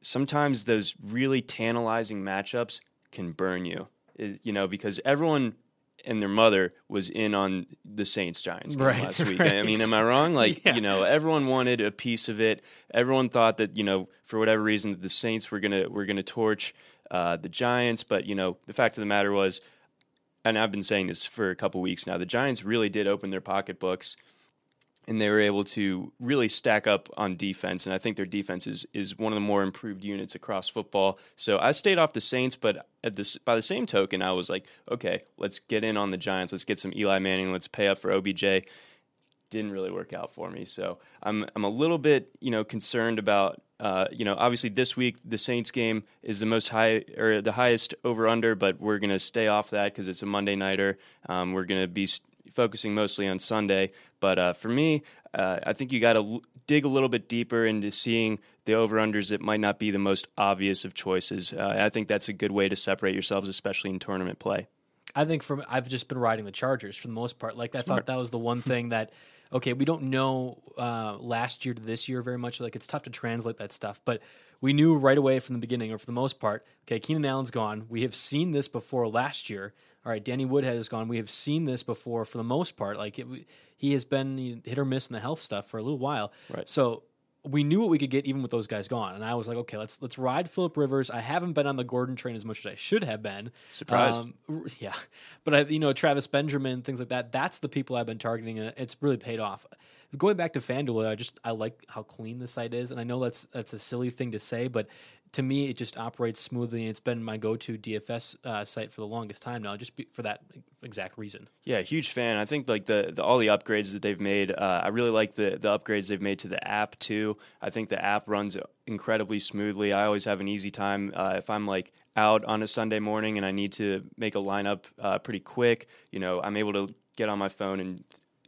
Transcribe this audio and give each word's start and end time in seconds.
sometimes 0.00 0.64
those 0.64 0.94
really 1.02 1.42
tantalizing 1.42 2.22
matchups 2.22 2.80
can 3.10 3.32
burn 3.32 3.64
you. 3.64 3.88
It, 4.14 4.40
you 4.44 4.52
know, 4.52 4.68
because 4.68 5.00
everyone 5.04 5.56
and 6.04 6.22
their 6.22 6.28
mother 6.28 6.72
was 6.88 7.10
in 7.10 7.34
on 7.34 7.66
the 7.84 8.04
Saints 8.04 8.40
Giants 8.40 8.76
game 8.76 8.86
right, 8.86 9.02
last 9.02 9.20
week. 9.20 9.40
Right. 9.40 9.54
I 9.54 9.62
mean, 9.62 9.80
am 9.80 9.92
I 9.92 10.02
wrong? 10.02 10.34
Like, 10.36 10.64
yeah. 10.64 10.74
you 10.74 10.80
know, 10.80 11.02
everyone 11.02 11.46
wanted 11.46 11.80
a 11.80 11.90
piece 11.90 12.28
of 12.28 12.40
it. 12.40 12.62
Everyone 12.92 13.28
thought 13.28 13.56
that, 13.58 13.76
you 13.76 13.84
know, 13.84 14.08
for 14.24 14.38
whatever 14.38 14.62
reason, 14.62 14.98
the 15.00 15.08
Saints 15.08 15.50
were 15.50 15.60
gonna 15.60 15.88
were 15.88 16.04
gonna 16.04 16.22
torch 16.22 16.74
uh, 17.10 17.36
the 17.36 17.48
Giants. 17.48 18.02
But 18.02 18.26
you 18.26 18.34
know, 18.34 18.58
the 18.66 18.72
fact 18.72 18.98
of 18.98 19.02
the 19.02 19.06
matter 19.06 19.32
was, 19.32 19.60
and 20.44 20.58
I've 20.58 20.70
been 20.70 20.82
saying 20.82 21.06
this 21.06 21.24
for 21.24 21.50
a 21.50 21.56
couple 21.56 21.80
weeks 21.80 22.06
now, 22.06 22.18
the 22.18 22.26
Giants 22.26 22.64
really 22.64 22.88
did 22.88 23.06
open 23.06 23.30
their 23.30 23.40
pocketbooks 23.40 24.16
and 25.08 25.20
they 25.20 25.30
were 25.30 25.40
able 25.40 25.64
to 25.64 26.12
really 26.18 26.48
stack 26.48 26.86
up 26.86 27.08
on 27.16 27.36
defense. 27.36 27.86
And 27.86 27.94
I 27.94 27.98
think 27.98 28.16
their 28.16 28.26
defense 28.26 28.66
is, 28.66 28.86
is 28.92 29.16
one 29.16 29.32
of 29.32 29.36
the 29.36 29.40
more 29.40 29.62
improved 29.62 30.04
units 30.04 30.34
across 30.34 30.68
football. 30.68 31.18
So 31.36 31.58
I 31.58 31.70
stayed 31.70 31.98
off 31.98 32.12
the 32.12 32.20
Saints, 32.20 32.56
but 32.56 32.88
at 33.04 33.14
this, 33.14 33.38
by 33.38 33.54
the 33.54 33.62
same 33.62 33.86
token, 33.86 34.20
I 34.20 34.32
was 34.32 34.50
like, 34.50 34.66
okay, 34.90 35.22
let's 35.38 35.60
get 35.60 35.84
in 35.84 35.96
on 35.96 36.10
the 36.10 36.16
Giants. 36.16 36.52
Let's 36.52 36.64
get 36.64 36.80
some 36.80 36.92
Eli 36.94 37.18
Manning. 37.20 37.52
Let's 37.52 37.68
pay 37.68 37.86
up 37.86 38.00
for 38.00 38.12
OBJ. 38.12 38.64
didn't 39.50 39.70
really 39.70 39.92
work 39.92 40.12
out 40.12 40.32
for 40.32 40.50
me. 40.50 40.64
So 40.64 40.98
I'm 41.22 41.46
I'm 41.54 41.64
a 41.64 41.68
little 41.68 41.98
bit 41.98 42.30
you 42.40 42.50
know 42.50 42.64
concerned 42.64 43.20
about 43.20 43.62
uh, 43.78 44.06
you 44.10 44.24
know 44.24 44.34
obviously 44.34 44.70
this 44.70 44.96
week 44.96 45.18
the 45.24 45.38
Saints 45.38 45.70
game 45.70 46.02
is 46.24 46.40
the 46.40 46.46
most 46.46 46.70
high 46.70 47.04
or 47.16 47.40
the 47.40 47.52
highest 47.52 47.94
over 48.04 48.26
under, 48.26 48.56
but 48.56 48.80
we're 48.80 48.98
gonna 48.98 49.20
stay 49.20 49.46
off 49.46 49.70
that 49.70 49.92
because 49.92 50.08
it's 50.08 50.22
a 50.22 50.26
Monday 50.26 50.56
nighter. 50.56 50.98
Um, 51.28 51.52
we're 51.52 51.64
gonna 51.64 51.86
be 51.86 52.08
focusing 52.52 52.94
mostly 52.94 53.28
on 53.28 53.38
Sunday. 53.38 53.92
But 54.20 54.38
uh, 54.38 54.52
for 54.52 54.68
me, 54.68 55.02
uh, 55.34 55.58
I 55.64 55.72
think 55.72 55.92
you 55.92 56.00
got 56.00 56.14
to 56.14 56.20
l- 56.20 56.42
dig 56.66 56.84
a 56.84 56.88
little 56.88 57.08
bit 57.08 57.28
deeper 57.28 57.66
into 57.66 57.90
seeing 57.90 58.38
the 58.64 58.74
over 58.74 58.96
unders 58.96 59.30
that 59.30 59.40
might 59.40 59.60
not 59.60 59.78
be 59.78 59.90
the 59.90 59.98
most 59.98 60.26
obvious 60.36 60.84
of 60.84 60.94
choices. 60.94 61.52
Uh, 61.52 61.76
I 61.78 61.88
think 61.88 62.08
that's 62.08 62.28
a 62.28 62.32
good 62.32 62.52
way 62.52 62.68
to 62.68 62.76
separate 62.76 63.14
yourselves, 63.14 63.48
especially 63.48 63.90
in 63.90 63.98
tournament 63.98 64.38
play. 64.38 64.68
I 65.14 65.24
think 65.24 65.42
from 65.42 65.64
I've 65.68 65.88
just 65.88 66.08
been 66.08 66.18
riding 66.18 66.44
the 66.44 66.52
Chargers 66.52 66.96
for 66.96 67.06
the 67.06 67.14
most 67.14 67.38
part. 67.38 67.56
Like 67.56 67.74
I 67.74 67.82
thought 67.82 68.06
that 68.06 68.18
was 68.18 68.30
the 68.30 68.38
one 68.38 68.60
thing 68.62 68.90
that 68.90 69.12
okay, 69.52 69.72
we 69.72 69.84
don't 69.84 70.04
know 70.04 70.58
uh, 70.76 71.16
last 71.18 71.64
year 71.64 71.74
to 71.74 71.82
this 71.82 72.08
year 72.08 72.22
very 72.22 72.38
much. 72.38 72.60
Like 72.60 72.76
it's 72.76 72.86
tough 72.86 73.04
to 73.04 73.10
translate 73.10 73.58
that 73.58 73.72
stuff, 73.72 74.00
but 74.04 74.20
we 74.60 74.72
knew 74.72 74.96
right 74.96 75.16
away 75.16 75.38
from 75.38 75.54
the 75.54 75.60
beginning, 75.60 75.92
or 75.92 75.98
for 75.98 76.06
the 76.06 76.12
most 76.12 76.40
part, 76.40 76.64
okay, 76.86 76.98
Keenan 76.98 77.24
Allen's 77.24 77.50
gone. 77.50 77.86
We 77.88 78.02
have 78.02 78.14
seen 78.14 78.52
this 78.52 78.68
before 78.68 79.08
last 79.08 79.50
year. 79.50 79.74
All 80.06 80.12
right, 80.12 80.24
Danny 80.24 80.44
Woodhead 80.44 80.76
is 80.76 80.88
gone. 80.88 81.08
We 81.08 81.16
have 81.16 81.28
seen 81.28 81.64
this 81.64 81.82
before 81.82 82.24
for 82.24 82.38
the 82.38 82.44
most 82.44 82.76
part. 82.76 82.96
Like 82.96 83.18
it, 83.18 83.26
he 83.76 83.92
has 83.92 84.04
been 84.04 84.62
hit 84.64 84.78
or 84.78 84.84
miss 84.84 85.08
in 85.08 85.14
the 85.14 85.20
health 85.20 85.40
stuff 85.40 85.68
for 85.68 85.78
a 85.78 85.82
little 85.82 85.98
while. 85.98 86.32
Right. 86.48 86.68
So 86.68 87.02
we 87.42 87.64
knew 87.64 87.80
what 87.80 87.88
we 87.88 87.98
could 87.98 88.10
get 88.10 88.24
even 88.24 88.40
with 88.40 88.52
those 88.52 88.68
guys 88.68 88.86
gone. 88.86 89.16
And 89.16 89.24
I 89.24 89.34
was 89.34 89.48
like, 89.48 89.56
okay, 89.58 89.76
let's 89.76 90.00
let's 90.00 90.16
ride 90.16 90.48
Philip 90.48 90.76
Rivers. 90.76 91.10
I 91.10 91.18
haven't 91.20 91.54
been 91.54 91.66
on 91.66 91.74
the 91.74 91.82
Gordon 91.82 92.14
train 92.14 92.36
as 92.36 92.44
much 92.44 92.60
as 92.60 92.66
I 92.66 92.74
should 92.76 93.02
have 93.02 93.20
been. 93.20 93.50
Surprised. 93.72 94.20
Um, 94.20 94.34
yeah, 94.78 94.94
but 95.42 95.54
I, 95.54 95.60
you 95.62 95.80
know, 95.80 95.92
Travis 95.92 96.28
Benjamin, 96.28 96.82
things 96.82 97.00
like 97.00 97.08
that. 97.08 97.32
That's 97.32 97.58
the 97.58 97.68
people 97.68 97.96
I've 97.96 98.06
been 98.06 98.18
targeting, 98.18 98.60
and 98.60 98.74
it's 98.76 98.96
really 99.00 99.16
paid 99.16 99.40
off. 99.40 99.66
Going 100.16 100.36
back 100.36 100.52
to 100.52 100.60
FanDuel, 100.60 101.04
I 101.06 101.16
just 101.16 101.40
I 101.44 101.50
like 101.50 101.84
how 101.88 102.04
clean 102.04 102.38
the 102.38 102.46
site 102.46 102.74
is, 102.74 102.92
and 102.92 103.00
I 103.00 103.04
know 103.04 103.18
that's 103.18 103.46
that's 103.52 103.72
a 103.72 103.78
silly 103.78 104.10
thing 104.10 104.30
to 104.32 104.38
say, 104.38 104.68
but 104.68 104.86
to 105.32 105.42
me, 105.42 105.68
it 105.68 105.76
just 105.76 105.96
operates 105.96 106.40
smoothly, 106.40 106.82
and 106.82 106.90
it's 106.90 107.00
been 107.00 107.22
my 107.22 107.36
go-to 107.36 107.76
DFS 107.76 108.36
uh, 108.44 108.64
site 108.64 108.92
for 108.92 109.00
the 109.00 109.06
longest 109.06 109.42
time 109.42 109.62
now, 109.62 109.76
just 109.76 109.92
for 110.12 110.22
that 110.22 110.40
exact 110.82 111.18
reason. 111.18 111.48
Yeah, 111.64 111.80
huge 111.82 112.12
fan. 112.12 112.36
I 112.36 112.44
think 112.44 112.68
like 112.68 112.86
the, 112.86 113.12
the 113.14 113.22
all 113.22 113.38
the 113.38 113.48
upgrades 113.48 113.92
that 113.92 114.02
they've 114.02 114.20
made. 114.20 114.50
Uh, 114.50 114.80
I 114.84 114.88
really 114.88 115.10
like 115.10 115.34
the 115.34 115.58
the 115.60 115.78
upgrades 115.78 116.08
they've 116.08 116.22
made 116.22 116.38
to 116.40 116.48
the 116.48 116.66
app 116.66 116.98
too. 116.98 117.36
I 117.60 117.70
think 117.70 117.88
the 117.88 118.02
app 118.02 118.28
runs 118.28 118.56
incredibly 118.86 119.38
smoothly. 119.38 119.92
I 119.92 120.06
always 120.06 120.24
have 120.24 120.40
an 120.40 120.48
easy 120.48 120.70
time 120.70 121.12
uh, 121.14 121.34
if 121.36 121.50
I'm 121.50 121.66
like 121.66 121.92
out 122.16 122.44
on 122.44 122.62
a 122.62 122.66
Sunday 122.66 122.98
morning 122.98 123.36
and 123.36 123.44
I 123.44 123.50
need 123.50 123.72
to 123.74 124.04
make 124.16 124.34
a 124.34 124.38
lineup 124.38 124.84
uh, 124.98 125.18
pretty 125.18 125.40
quick. 125.40 125.88
You 126.10 126.20
know, 126.20 126.40
I'm 126.40 126.56
able 126.56 126.72
to 126.72 126.94
get 127.16 127.28
on 127.28 127.38
my 127.38 127.48
phone 127.48 127.80
and 127.80 128.04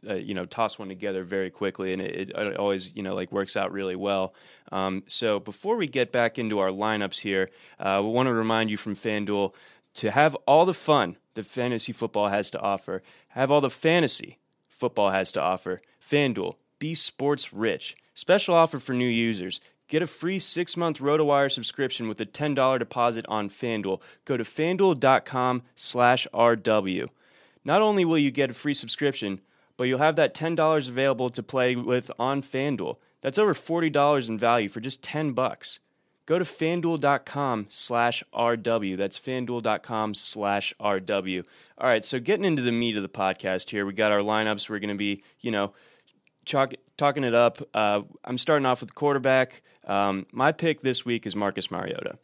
uh, 0.07 0.15
you 0.15 0.33
know 0.33 0.45
toss 0.45 0.77
one 0.77 0.87
together 0.87 1.23
very 1.23 1.49
quickly 1.49 1.93
and 1.93 2.01
it, 2.01 2.29
it 2.29 2.57
always 2.57 2.95
you 2.95 3.03
know 3.03 3.15
like 3.15 3.31
works 3.31 3.57
out 3.57 3.71
really 3.71 3.95
well. 3.95 4.33
Um, 4.71 5.03
so 5.07 5.39
before 5.39 5.75
we 5.75 5.87
get 5.87 6.11
back 6.11 6.37
into 6.37 6.59
our 6.59 6.69
lineups 6.69 7.19
here 7.19 7.49
uh, 7.79 8.01
we 8.03 8.09
want 8.09 8.27
to 8.27 8.33
remind 8.33 8.69
you 8.69 8.77
from 8.77 8.95
fanduel 8.95 9.53
to 9.95 10.11
have 10.11 10.35
all 10.45 10.65
the 10.65 10.73
fun 10.73 11.17
that 11.33 11.45
fantasy 11.45 11.91
football 11.91 12.29
has 12.29 12.51
to 12.51 12.59
offer. 12.59 13.01
Have 13.29 13.51
all 13.51 13.61
the 13.61 13.69
fantasy 13.69 14.37
football 14.67 15.11
has 15.11 15.31
to 15.33 15.41
offer. 15.41 15.81
Fanduel 16.01 16.55
be 16.79 16.95
sports 16.95 17.53
rich. 17.53 17.95
Special 18.13 18.55
offer 18.55 18.79
for 18.79 18.93
new 18.93 19.07
users. 19.07 19.59
Get 19.87 20.01
a 20.01 20.07
free 20.07 20.39
six 20.39 20.77
month 20.77 20.99
RotoWire 20.99 21.51
subscription 21.51 22.07
with 22.07 22.21
a 22.21 22.25
$10 22.25 22.79
deposit 22.79 23.25
on 23.27 23.49
FanDuel. 23.49 24.01
Go 24.25 24.37
to 24.37 24.43
fanduel.com 24.43 25.63
slash 25.75 26.27
RW. 26.33 27.09
Not 27.65 27.81
only 27.81 28.05
will 28.05 28.17
you 28.17 28.31
get 28.31 28.49
a 28.49 28.53
free 28.53 28.73
subscription, 28.73 29.41
but 29.79 29.85
you'll 29.85 29.99
have 29.99 30.17
that 30.17 30.33
$10 30.33 30.89
available 30.89 31.29
to 31.29 31.41
play 31.41 31.73
with 31.73 32.11
on 32.19 32.41
FanDuel. 32.41 32.97
That's 33.21 33.37
over 33.37 33.53
$40 33.53 34.27
in 34.27 34.37
value 34.37 34.67
for 34.67 34.81
just 34.81 35.01
10 35.01 35.31
bucks. 35.31 35.79
Go 36.25 36.37
to 36.37 36.43
fanduel.com 36.43 37.67
slash 37.69 38.21
RW. 38.33 38.97
That's 38.97 39.17
fanduel.com 39.17 40.15
slash 40.15 40.73
RW. 40.81 41.45
All 41.77 41.87
right, 41.87 42.03
so 42.03 42.19
getting 42.19 42.43
into 42.43 42.61
the 42.61 42.73
meat 42.73 42.97
of 42.97 43.03
the 43.03 43.09
podcast 43.09 43.69
here, 43.69 43.85
we 43.85 43.93
got 43.93 44.11
our 44.11 44.19
lineups. 44.19 44.69
We're 44.69 44.79
going 44.79 44.89
to 44.89 44.95
be, 44.95 45.23
you 45.39 45.51
know, 45.51 45.71
chalk, 46.43 46.73
talking 46.97 47.23
it 47.23 47.33
up. 47.33 47.61
Uh, 47.73 48.01
I'm 48.25 48.37
starting 48.37 48.65
off 48.65 48.81
with 48.81 48.89
the 48.89 48.95
quarterback. 48.95 49.61
Um, 49.87 50.25
my 50.33 50.51
pick 50.51 50.81
this 50.81 51.05
week 51.05 51.25
is 51.25 51.37
Marcus 51.37 51.71
Mariota. 51.71 52.19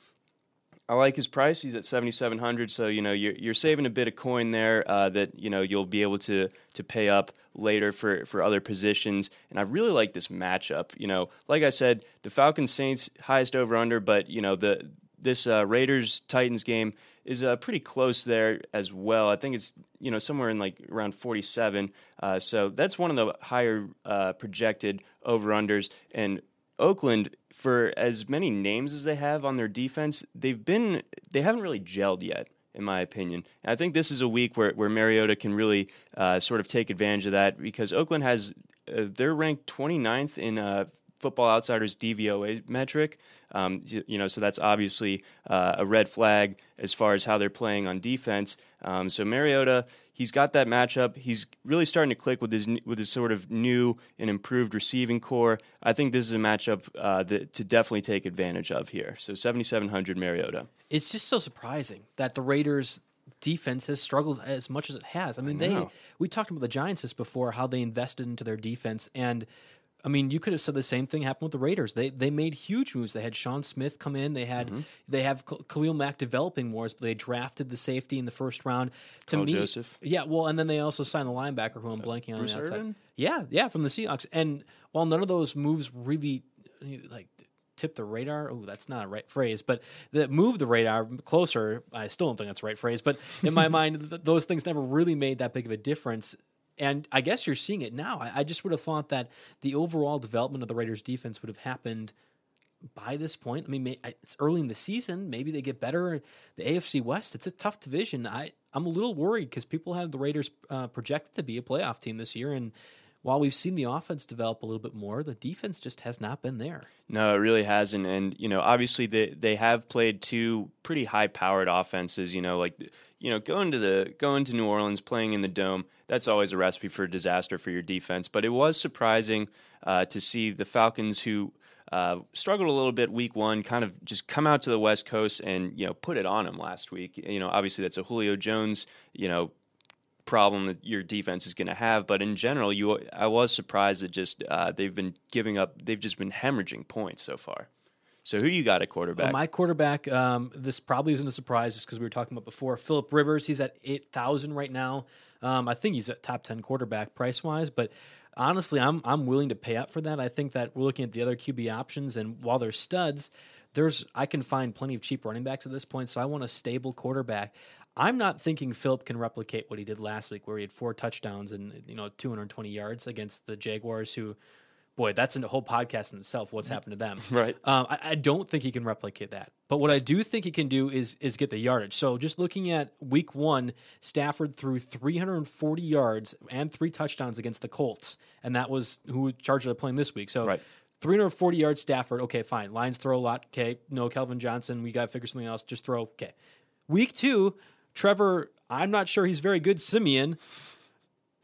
I 0.88 0.94
like 0.94 1.16
his 1.16 1.28
price. 1.28 1.62
He's 1.62 1.76
at 1.76 1.86
seventy 1.86 2.12
seven 2.12 2.38
hundred, 2.38 2.70
so 2.70 2.88
you 2.88 3.02
know 3.02 3.12
you're 3.12 3.34
you're 3.34 3.54
saving 3.54 3.86
a 3.86 3.90
bit 3.90 4.08
of 4.08 4.16
coin 4.16 4.52
there 4.52 4.84
uh, 4.90 5.10
that 5.10 5.40
you 5.40 5.50
know 5.50 5.62
you'll 5.62 5.86
be 5.86 6.04
able 6.04 6.20
to 6.20 6.50
to 6.74 6.84
pay 6.84 7.10
up 7.10 7.32
later 7.56 7.92
for 7.92 8.26
for 8.26 8.44
other 8.44 8.62
positions. 8.62 9.32
And 9.50 9.58
I 9.58 9.64
really 9.64 9.92
like 9.92 10.14
this 10.14 10.28
matchup. 10.28 10.92
You 10.98 11.08
know, 11.08 11.30
like 11.48 11.64
I 11.64 11.70
said, 11.70 12.06
the 12.22 12.30
Falcons 12.30 12.72
Saints 12.72 13.10
highest 13.22 13.56
over 13.56 13.76
under, 13.76 14.00
but 14.00 14.30
you 14.30 14.42
know 14.42 14.56
the 14.56 14.90
this 15.20 15.48
uh, 15.48 15.66
Raiders 15.66 16.22
Titans 16.22 16.64
game 16.64 16.94
is 17.26 17.44
uh, 17.44 17.56
pretty 17.56 17.80
close 17.80 18.24
there 18.24 18.62
as 18.74 18.94
well. 18.94 19.30
I 19.30 19.36
think 19.36 19.56
it's 19.56 19.74
you 20.00 20.12
know 20.12 20.20
somewhere 20.20 20.50
in 20.50 20.60
like 20.60 20.78
around 20.92 21.16
47. 21.16 21.92
Uh, 22.22 22.40
so 22.40 22.70
that's 22.70 22.98
one 22.98 23.10
of 23.10 23.18
the 23.18 23.36
higher 23.42 23.88
uh, 24.06 24.34
projected 24.34 25.02
over 25.24 25.50
unders. 25.50 25.90
And 26.12 26.42
Oakland, 26.78 27.36
for 27.56 27.94
as 27.96 28.28
many 28.28 28.50
names 28.50 28.94
as 28.94 29.06
they 29.06 29.16
have 29.16 29.46
on 29.46 29.58
their 29.58 29.68
defense, 29.68 30.26
they've 30.36 30.64
been 30.64 31.02
they 31.32 31.42
haven't 31.42 31.62
really 31.62 31.80
gelled 31.80 32.22
yet. 32.22 32.48
In 32.74 32.84
my 32.84 33.00
opinion, 33.00 33.46
and 33.64 33.72
I 33.72 33.78
think 33.78 33.94
this 33.94 34.12
is 34.12 34.20
a 34.20 34.28
week 34.28 34.58
where, 34.58 34.74
where 34.74 34.90
Mariota 34.90 35.38
can 35.38 35.54
really 35.54 35.88
uh, 36.18 36.42
sort 36.42 36.60
of 36.60 36.68
take 36.68 36.90
advantage 36.90 37.26
of 37.26 37.32
that 37.32 37.58
because 37.58 37.94
Oakland 37.94 38.26
has 38.26 38.54
uh, 38.94 39.06
they're 39.16 39.34
ranked 39.34 39.66
29th 39.66 40.38
in 40.38 40.58
uh, 40.58 40.84
Football 41.20 41.50
Outsiders 41.50 41.96
DVOA 41.96 42.68
metric. 42.70 43.18
Um, 43.52 43.82
you, 43.86 44.04
you, 44.08 44.18
know, 44.18 44.28
so 44.28 44.42
that's 44.42 44.60
obviously 44.60 45.24
uh, 45.48 45.76
a 45.78 45.86
red 45.86 46.10
flag 46.10 46.58
as 46.78 46.94
far 46.94 47.14
as 47.14 47.24
how 47.24 47.38
they're 47.38 47.50
playing 47.50 47.88
on 47.88 48.00
defense. 48.00 48.58
Um, 48.82 49.10
so 49.10 49.24
Mariota, 49.24 49.86
he's 50.16 50.32
got 50.32 50.54
that 50.54 50.66
matchup. 50.66 51.18
He's 51.18 51.46
really 51.64 51.86
starting 51.86 52.10
to 52.10 52.16
click 52.16 52.42
with 52.42 52.52
his 52.52 52.68
with 52.86 52.98
his 52.98 53.10
sort 53.10 53.32
of 53.32 53.52
new 53.52 53.98
and 54.18 54.30
improved 54.30 54.74
receiving 54.74 55.20
corps. 55.20 55.60
I 55.84 55.94
think 55.94 56.12
this 56.12 56.26
is 56.26 56.34
a 56.34 56.38
matchup 56.38 56.84
uh, 56.98 57.22
that 57.24 57.54
to 57.54 57.64
definitely 57.64 58.02
take 58.02 58.26
advantage 58.26 58.72
of 58.72 58.90
here. 58.90 59.16
So 59.20 59.36
7700 59.36 60.18
Mariota. 60.18 60.66
It's 60.90 61.10
just 61.10 61.28
so 61.28 61.40
surprising 61.40 62.04
that 62.16 62.34
the 62.34 62.42
Raiders 62.42 63.02
defense 63.42 63.88
has 63.88 64.02
struggled 64.02 64.42
as 64.44 64.70
much 64.70 64.90
as 64.90 64.96
it 64.96 65.04
has. 65.04 65.38
I 65.38 65.42
mean, 65.42 65.62
I 65.62 65.68
they 65.68 65.88
we 66.18 66.28
talked 66.28 66.50
about 66.50 66.62
the 66.62 66.68
Giants 66.68 67.02
just 67.02 67.18
before 67.18 67.52
how 67.52 67.68
they 67.68 67.82
invested 67.82 68.26
into 68.26 68.44
their 68.44 68.58
defense 68.58 69.10
and 69.14 69.46
I 70.06 70.08
mean, 70.08 70.30
you 70.30 70.40
could 70.40 70.54
have 70.54 70.62
said 70.62 70.76
the 70.76 70.84
same 70.84 71.08
thing 71.08 71.24
happened 71.24 71.48
with 71.48 71.54
the 71.54 71.58
Raiders. 71.58 71.94
They 71.94 72.10
they 72.10 72.30
made 72.30 72.54
huge 72.54 72.94
moves. 72.94 73.14
They 73.14 73.24
had 73.24 73.36
Sean 73.36 73.64
Smith 73.64 73.98
come 73.98 74.16
in. 74.16 74.34
They 74.34 74.46
had 74.46 74.68
mm-hmm. 74.68 74.82
they 75.10 75.24
have 75.24 75.44
Khalil 75.68 75.96
Mack 75.96 76.20
developing 76.20 76.70
more, 76.70 76.86
but 76.86 77.00
they 77.00 77.16
drafted 77.16 77.70
the 77.70 77.78
safety 77.78 78.20
in 78.20 78.26
the 78.26 78.32
first 78.32 78.66
round. 78.66 78.92
To 79.28 79.38
Paul 79.38 79.46
me, 79.46 79.54
Joseph. 79.54 79.98
Yeah, 80.02 80.24
well, 80.26 80.46
and 80.46 80.60
then 80.60 80.68
they 80.68 80.80
also 80.80 81.04
signed 81.04 81.28
the 81.28 81.34
linebacker 81.34 81.82
who 81.82 81.90
I'm 81.90 82.02
blanking 82.02 82.34
on 82.34 82.38
Bruce 82.38 82.54
the 82.54 82.60
outside. 82.60 82.74
Irvin? 82.76 82.96
Yeah, 83.16 83.44
yeah, 83.50 83.68
from 83.70 83.82
the 83.82 83.90
Seahawks. 83.90 84.28
And 84.32 84.64
while 84.92 85.08
none 85.08 85.24
of 85.24 85.28
those 85.28 85.56
moves 85.56 85.92
really 85.94 86.44
like 87.10 87.28
tip 87.76 87.96
the 87.96 88.04
radar. 88.04 88.52
Oh, 88.52 88.64
that's 88.66 88.88
not 88.88 89.06
a 89.06 89.08
right 89.08 89.28
phrase, 89.30 89.62
but 89.62 89.82
that 90.12 90.30
move 90.30 90.60
the 90.60 90.68
radar 90.68 91.06
closer. 91.26 91.84
I 91.92 92.08
still 92.08 92.28
don't 92.28 92.38
think 92.38 92.50
that's 92.50 92.62
the 92.62 92.68
right 92.68 92.78
phrase, 92.78 93.02
but 93.02 93.18
in 93.44 93.54
my 93.54 93.68
mind, 93.70 94.10
th- 94.10 94.22
those 94.24 94.46
things 94.46 94.66
never 94.66 94.82
really 94.82 95.16
made 95.16 95.40
that 95.40 95.54
big 95.54 95.66
of 95.66 95.72
a 95.72 95.78
difference 95.78 96.36
and 96.78 97.08
I 97.12 97.22
guess 97.22 97.48
you're 97.48 97.56
seeing 97.56 97.82
it 97.82 97.94
now. 97.94 98.20
I, 98.20 98.32
I, 98.38 98.44
just 98.44 98.64
would 98.64 98.72
have 98.72 98.82
thought 98.82 99.10
that 99.10 99.30
the 99.62 99.76
overall 99.76 100.20
development 100.20 100.62
of 100.62 100.68
the 100.68 100.76
Raiders' 100.76 101.02
defense 101.02 101.42
would 101.42 101.48
have 101.48 101.60
happened 101.60 102.12
by 102.94 103.18
this 103.18 103.36
point. 103.36 103.66
I 103.68 103.72
mean, 103.72 103.96
it's 104.04 104.36
early 104.40 104.62
in 104.62 104.68
the 104.68 104.76
season. 104.76 105.30
Maybe 105.30 105.52
they 105.52 105.62
get 105.62 105.80
better. 105.80 106.22
The 106.58 106.64
AFC 106.64 107.02
West, 107.02 107.34
it's 107.34 107.48
a 107.48 107.52
tough 107.52 107.80
division. 107.80 108.28
I 108.28 108.52
I'm 108.74 108.86
a 108.86 108.90
little 108.90 109.16
worried 109.16 109.50
because 109.50 109.66
people 109.66 109.94
had 109.94 110.12
the 110.12 110.18
Raiders 110.18 110.52
uh, 110.70 110.88
projected 110.88 111.36
to 111.36 111.44
be 111.44 111.58
a 111.58 111.62
playoff 111.62 112.00
team 112.00 112.18
this 112.18 112.36
year, 112.36 112.52
and 112.52 112.74
while 113.26 113.40
we've 113.40 113.56
seen 113.56 113.74
the 113.74 113.86
offense 113.86 114.24
develop 114.24 114.62
a 114.62 114.68
little 114.68 114.78
bit 114.78 114.94
more, 114.94 115.24
the 115.24 115.34
defense 115.34 115.80
just 115.80 116.02
has 116.02 116.22
not 116.22 116.44
been 116.44 116.60
there. 116.60 116.84
No, 117.10 117.34
it 117.34 117.40
really 117.40 117.64
hasn't. 117.64 118.06
And, 118.06 118.36
you 118.38 118.48
know, 118.48 118.62
obviously 118.62 119.08
they, 119.08 119.30
they 119.30 119.56
have 119.56 119.90
played 119.90 120.22
two 120.22 120.70
pretty 120.84 121.06
high 121.06 121.26
powered 121.26 121.68
offenses, 121.68 122.36
you 122.36 122.42
know, 122.44 122.60
like, 122.60 122.92
you 123.18 123.32
know, 123.32 123.40
going 123.40 123.72
to 123.72 123.80
the 123.80 124.14
going 124.20 124.44
to 124.44 124.54
New 124.54 124.68
Orleans, 124.68 125.02
playing 125.02 125.34
in 125.34 125.42
the 125.42 125.48
dome, 125.48 125.86
that's 126.06 126.28
always 126.28 126.52
a 126.52 126.58
recipe 126.58 126.88
for 126.88 127.08
disaster 127.08 127.58
for 127.58 127.72
your 127.72 127.82
defense. 127.82 128.28
But 128.28 128.46
it 128.46 128.50
was 128.50 128.80
surprising 128.80 129.48
uh, 129.82 130.06
to 130.06 130.22
see 130.22 130.52
the 130.52 130.64
Falcons 130.64 131.22
who 131.22 131.52
uh, 131.92 132.18
struggled 132.34 132.70
a 132.70 132.72
little 132.72 132.92
bit 132.92 133.12
week 133.12 133.36
one, 133.36 133.64
kind 133.64 133.84
of 133.84 134.06
just 134.06 134.28
come 134.28 134.46
out 134.46 134.62
to 134.62 134.70
the 134.70 134.80
West 134.80 135.08
Coast 135.08 135.42
and 135.44 135.74
you 135.76 135.88
know 135.88 135.96
put 135.96 136.18
it 136.18 136.28
on 136.28 136.46
them 136.46 136.60
last 136.60 136.92
week. 136.92 137.18
You 137.18 137.40
know, 137.40 137.50
obviously 137.50 137.82
that's 137.82 137.98
a 137.98 138.04
Julio 138.04 138.36
Jones, 138.36 138.86
you 139.14 139.28
know, 139.28 139.50
problem 140.26 140.68
that 140.68 140.84
your 140.84 141.04
defense 141.04 141.48
is 141.48 141.54
going 141.54 141.68
to 141.68 141.74
have. 141.74 142.08
But 142.08 142.22
in 142.22 142.36
general, 142.36 142.74
you 142.74 143.00
I 143.14 143.28
was 143.28 143.54
surprised 143.54 144.04
that 144.04 144.12
just 144.12 144.44
uh, 144.50 144.72
they've 144.72 144.94
been 144.94 145.16
giving 145.32 145.58
up. 145.58 145.82
They've 145.84 146.00
just 146.00 146.18
been 146.18 146.32
hemorrhaging 146.32 146.88
points 146.88 147.24
so 147.24 147.38
far. 147.38 147.70
So 148.24 148.40
who 148.40 148.48
you 148.48 148.64
got 148.64 148.82
at 148.82 148.90
quarterback? 148.90 149.26
Well, 149.26 149.34
my 149.34 149.48
quarterback. 149.48 150.08
Um, 150.08 150.52
this 150.56 150.80
probably 150.80 151.14
isn't 151.14 151.28
a 151.28 151.32
surprise, 151.32 151.76
just 151.76 151.86
because 151.86 152.00
we 152.00 152.06
were 152.06 152.10
talking 152.10 152.36
about 152.36 152.46
before. 152.46 152.76
Philip 152.76 153.14
Rivers. 153.14 153.46
He's 153.46 153.60
at 153.60 153.78
eight 153.84 154.12
thousand 154.12 154.54
right 154.54 154.72
now. 154.72 155.06
Um, 155.42 155.68
I 155.68 155.76
think 155.76 155.96
he's 155.96 156.10
a 156.10 156.16
top 156.16 156.44
ten 156.44 156.62
quarterback 156.62 157.14
price 157.14 157.44
wise, 157.44 157.70
but 157.70 157.92
honestly, 158.36 158.80
I'm 158.80 159.02
I'm 159.06 159.28
willing 159.28 159.50
to 159.50 159.56
pay 159.56 159.76
up 159.76 159.92
for 159.92 160.02
that. 160.02 160.20
I 160.20 160.28
think 160.30 160.54
that 160.54 160.76
we're 160.76 160.84
looking 160.84 161.04
at 161.04 161.12
the 161.12 161.22
other 161.22 161.36
QB 161.36 161.72
options, 161.72 162.18
and 162.18 162.42
while 162.42 162.58
they're 162.58 162.72
studs, 162.72 163.30
there's 163.76 164.06
I 164.16 164.26
can 164.26 164.42
find 164.42 164.74
plenty 164.74 164.96
of 164.96 165.02
cheap 165.02 165.24
running 165.24 165.44
backs 165.44 165.66
at 165.66 165.72
this 165.72 165.86
point. 165.86 166.10
So 166.10 166.20
I 166.20 166.26
want 166.26 166.44
a 166.44 166.48
stable 166.48 166.94
quarterback. 166.94 167.54
I'm 167.98 168.18
not 168.18 168.42
thinking 168.42 168.74
Philip 168.74 169.06
can 169.06 169.18
replicate 169.18 169.70
what 169.70 169.80
he 169.80 169.86
did 169.86 170.00
last 170.00 170.32
week, 170.32 170.48
where 170.48 170.58
he 170.58 170.64
had 170.64 170.72
four 170.72 170.94
touchdowns 170.94 171.52
and 171.52 171.84
you 171.88 171.96
know 171.96 172.10
220 172.18 172.70
yards 172.70 173.08
against 173.08 173.46
the 173.46 173.56
Jaguars, 173.56 174.14
who 174.14 174.36
boy, 174.96 175.14
that's 175.14 175.36
a 175.36 175.48
whole 175.48 175.62
podcast 175.62 176.14
in 176.14 176.20
itself. 176.20 176.54
What's 176.54 176.68
happened 176.68 176.92
to 176.92 176.98
them? 176.98 177.20
Right. 177.32 177.58
Um, 177.66 177.88
I, 177.90 178.00
I, 178.12 178.16
don't 178.16 178.50
think 178.50 178.64
he 178.64 178.72
can 178.72 178.86
replicate 178.86 179.32
that. 179.32 179.52
But 179.68 179.78
what 179.78 179.92
I 179.92 180.00
do 180.00 180.24
think 180.24 180.46
he 180.46 180.52
can 180.52 180.68
do 180.68 180.90
is 180.90 181.18
is 181.20 181.38
get 181.38 181.50
the 181.50 181.58
yardage. 181.58 181.96
So 181.96 182.18
just 182.18 182.40
looking 182.40 182.72
at 182.72 182.94
Week 183.00 183.36
One, 183.36 183.74
Stafford 184.00 184.56
threw 184.56 184.80
340 184.80 185.82
yards 185.82 186.36
and 186.50 186.72
three 186.72 186.92
touchdowns 186.92 187.38
against 187.38 187.62
the 187.62 187.68
Colts, 187.68 188.18
and 188.44 188.56
that 188.56 188.70
was 188.70 189.00
who 189.08 189.32
Chargers 189.34 189.72
are 189.72 189.76
playing 189.76 189.96
this 189.96 190.16
week. 190.16 190.30
So. 190.30 190.46
Right. 190.46 190.62
340 191.02 191.58
yards 191.58 191.82
Stafford. 191.82 192.22
Okay, 192.22 192.42
fine. 192.42 192.72
Lions 192.72 192.98
throw 192.98 193.18
a 193.18 193.20
lot. 193.20 193.46
Okay, 193.48 193.78
no 193.92 194.08
Calvin 194.08 194.40
Johnson. 194.40 194.82
We 194.82 194.94
got 194.94 195.02
to 195.02 195.08
figure 195.10 195.28
something 195.28 195.46
else. 195.46 195.62
Just 195.62 195.86
throw. 195.86 196.04
Okay. 196.04 196.34
Week 196.88 197.14
two, 197.14 197.54
Trevor. 197.96 198.52
I'm 198.70 198.92
not 198.92 199.10
sure 199.10 199.26
he's 199.26 199.40
very 199.40 199.60
good. 199.60 199.82
Siemian 199.82 200.38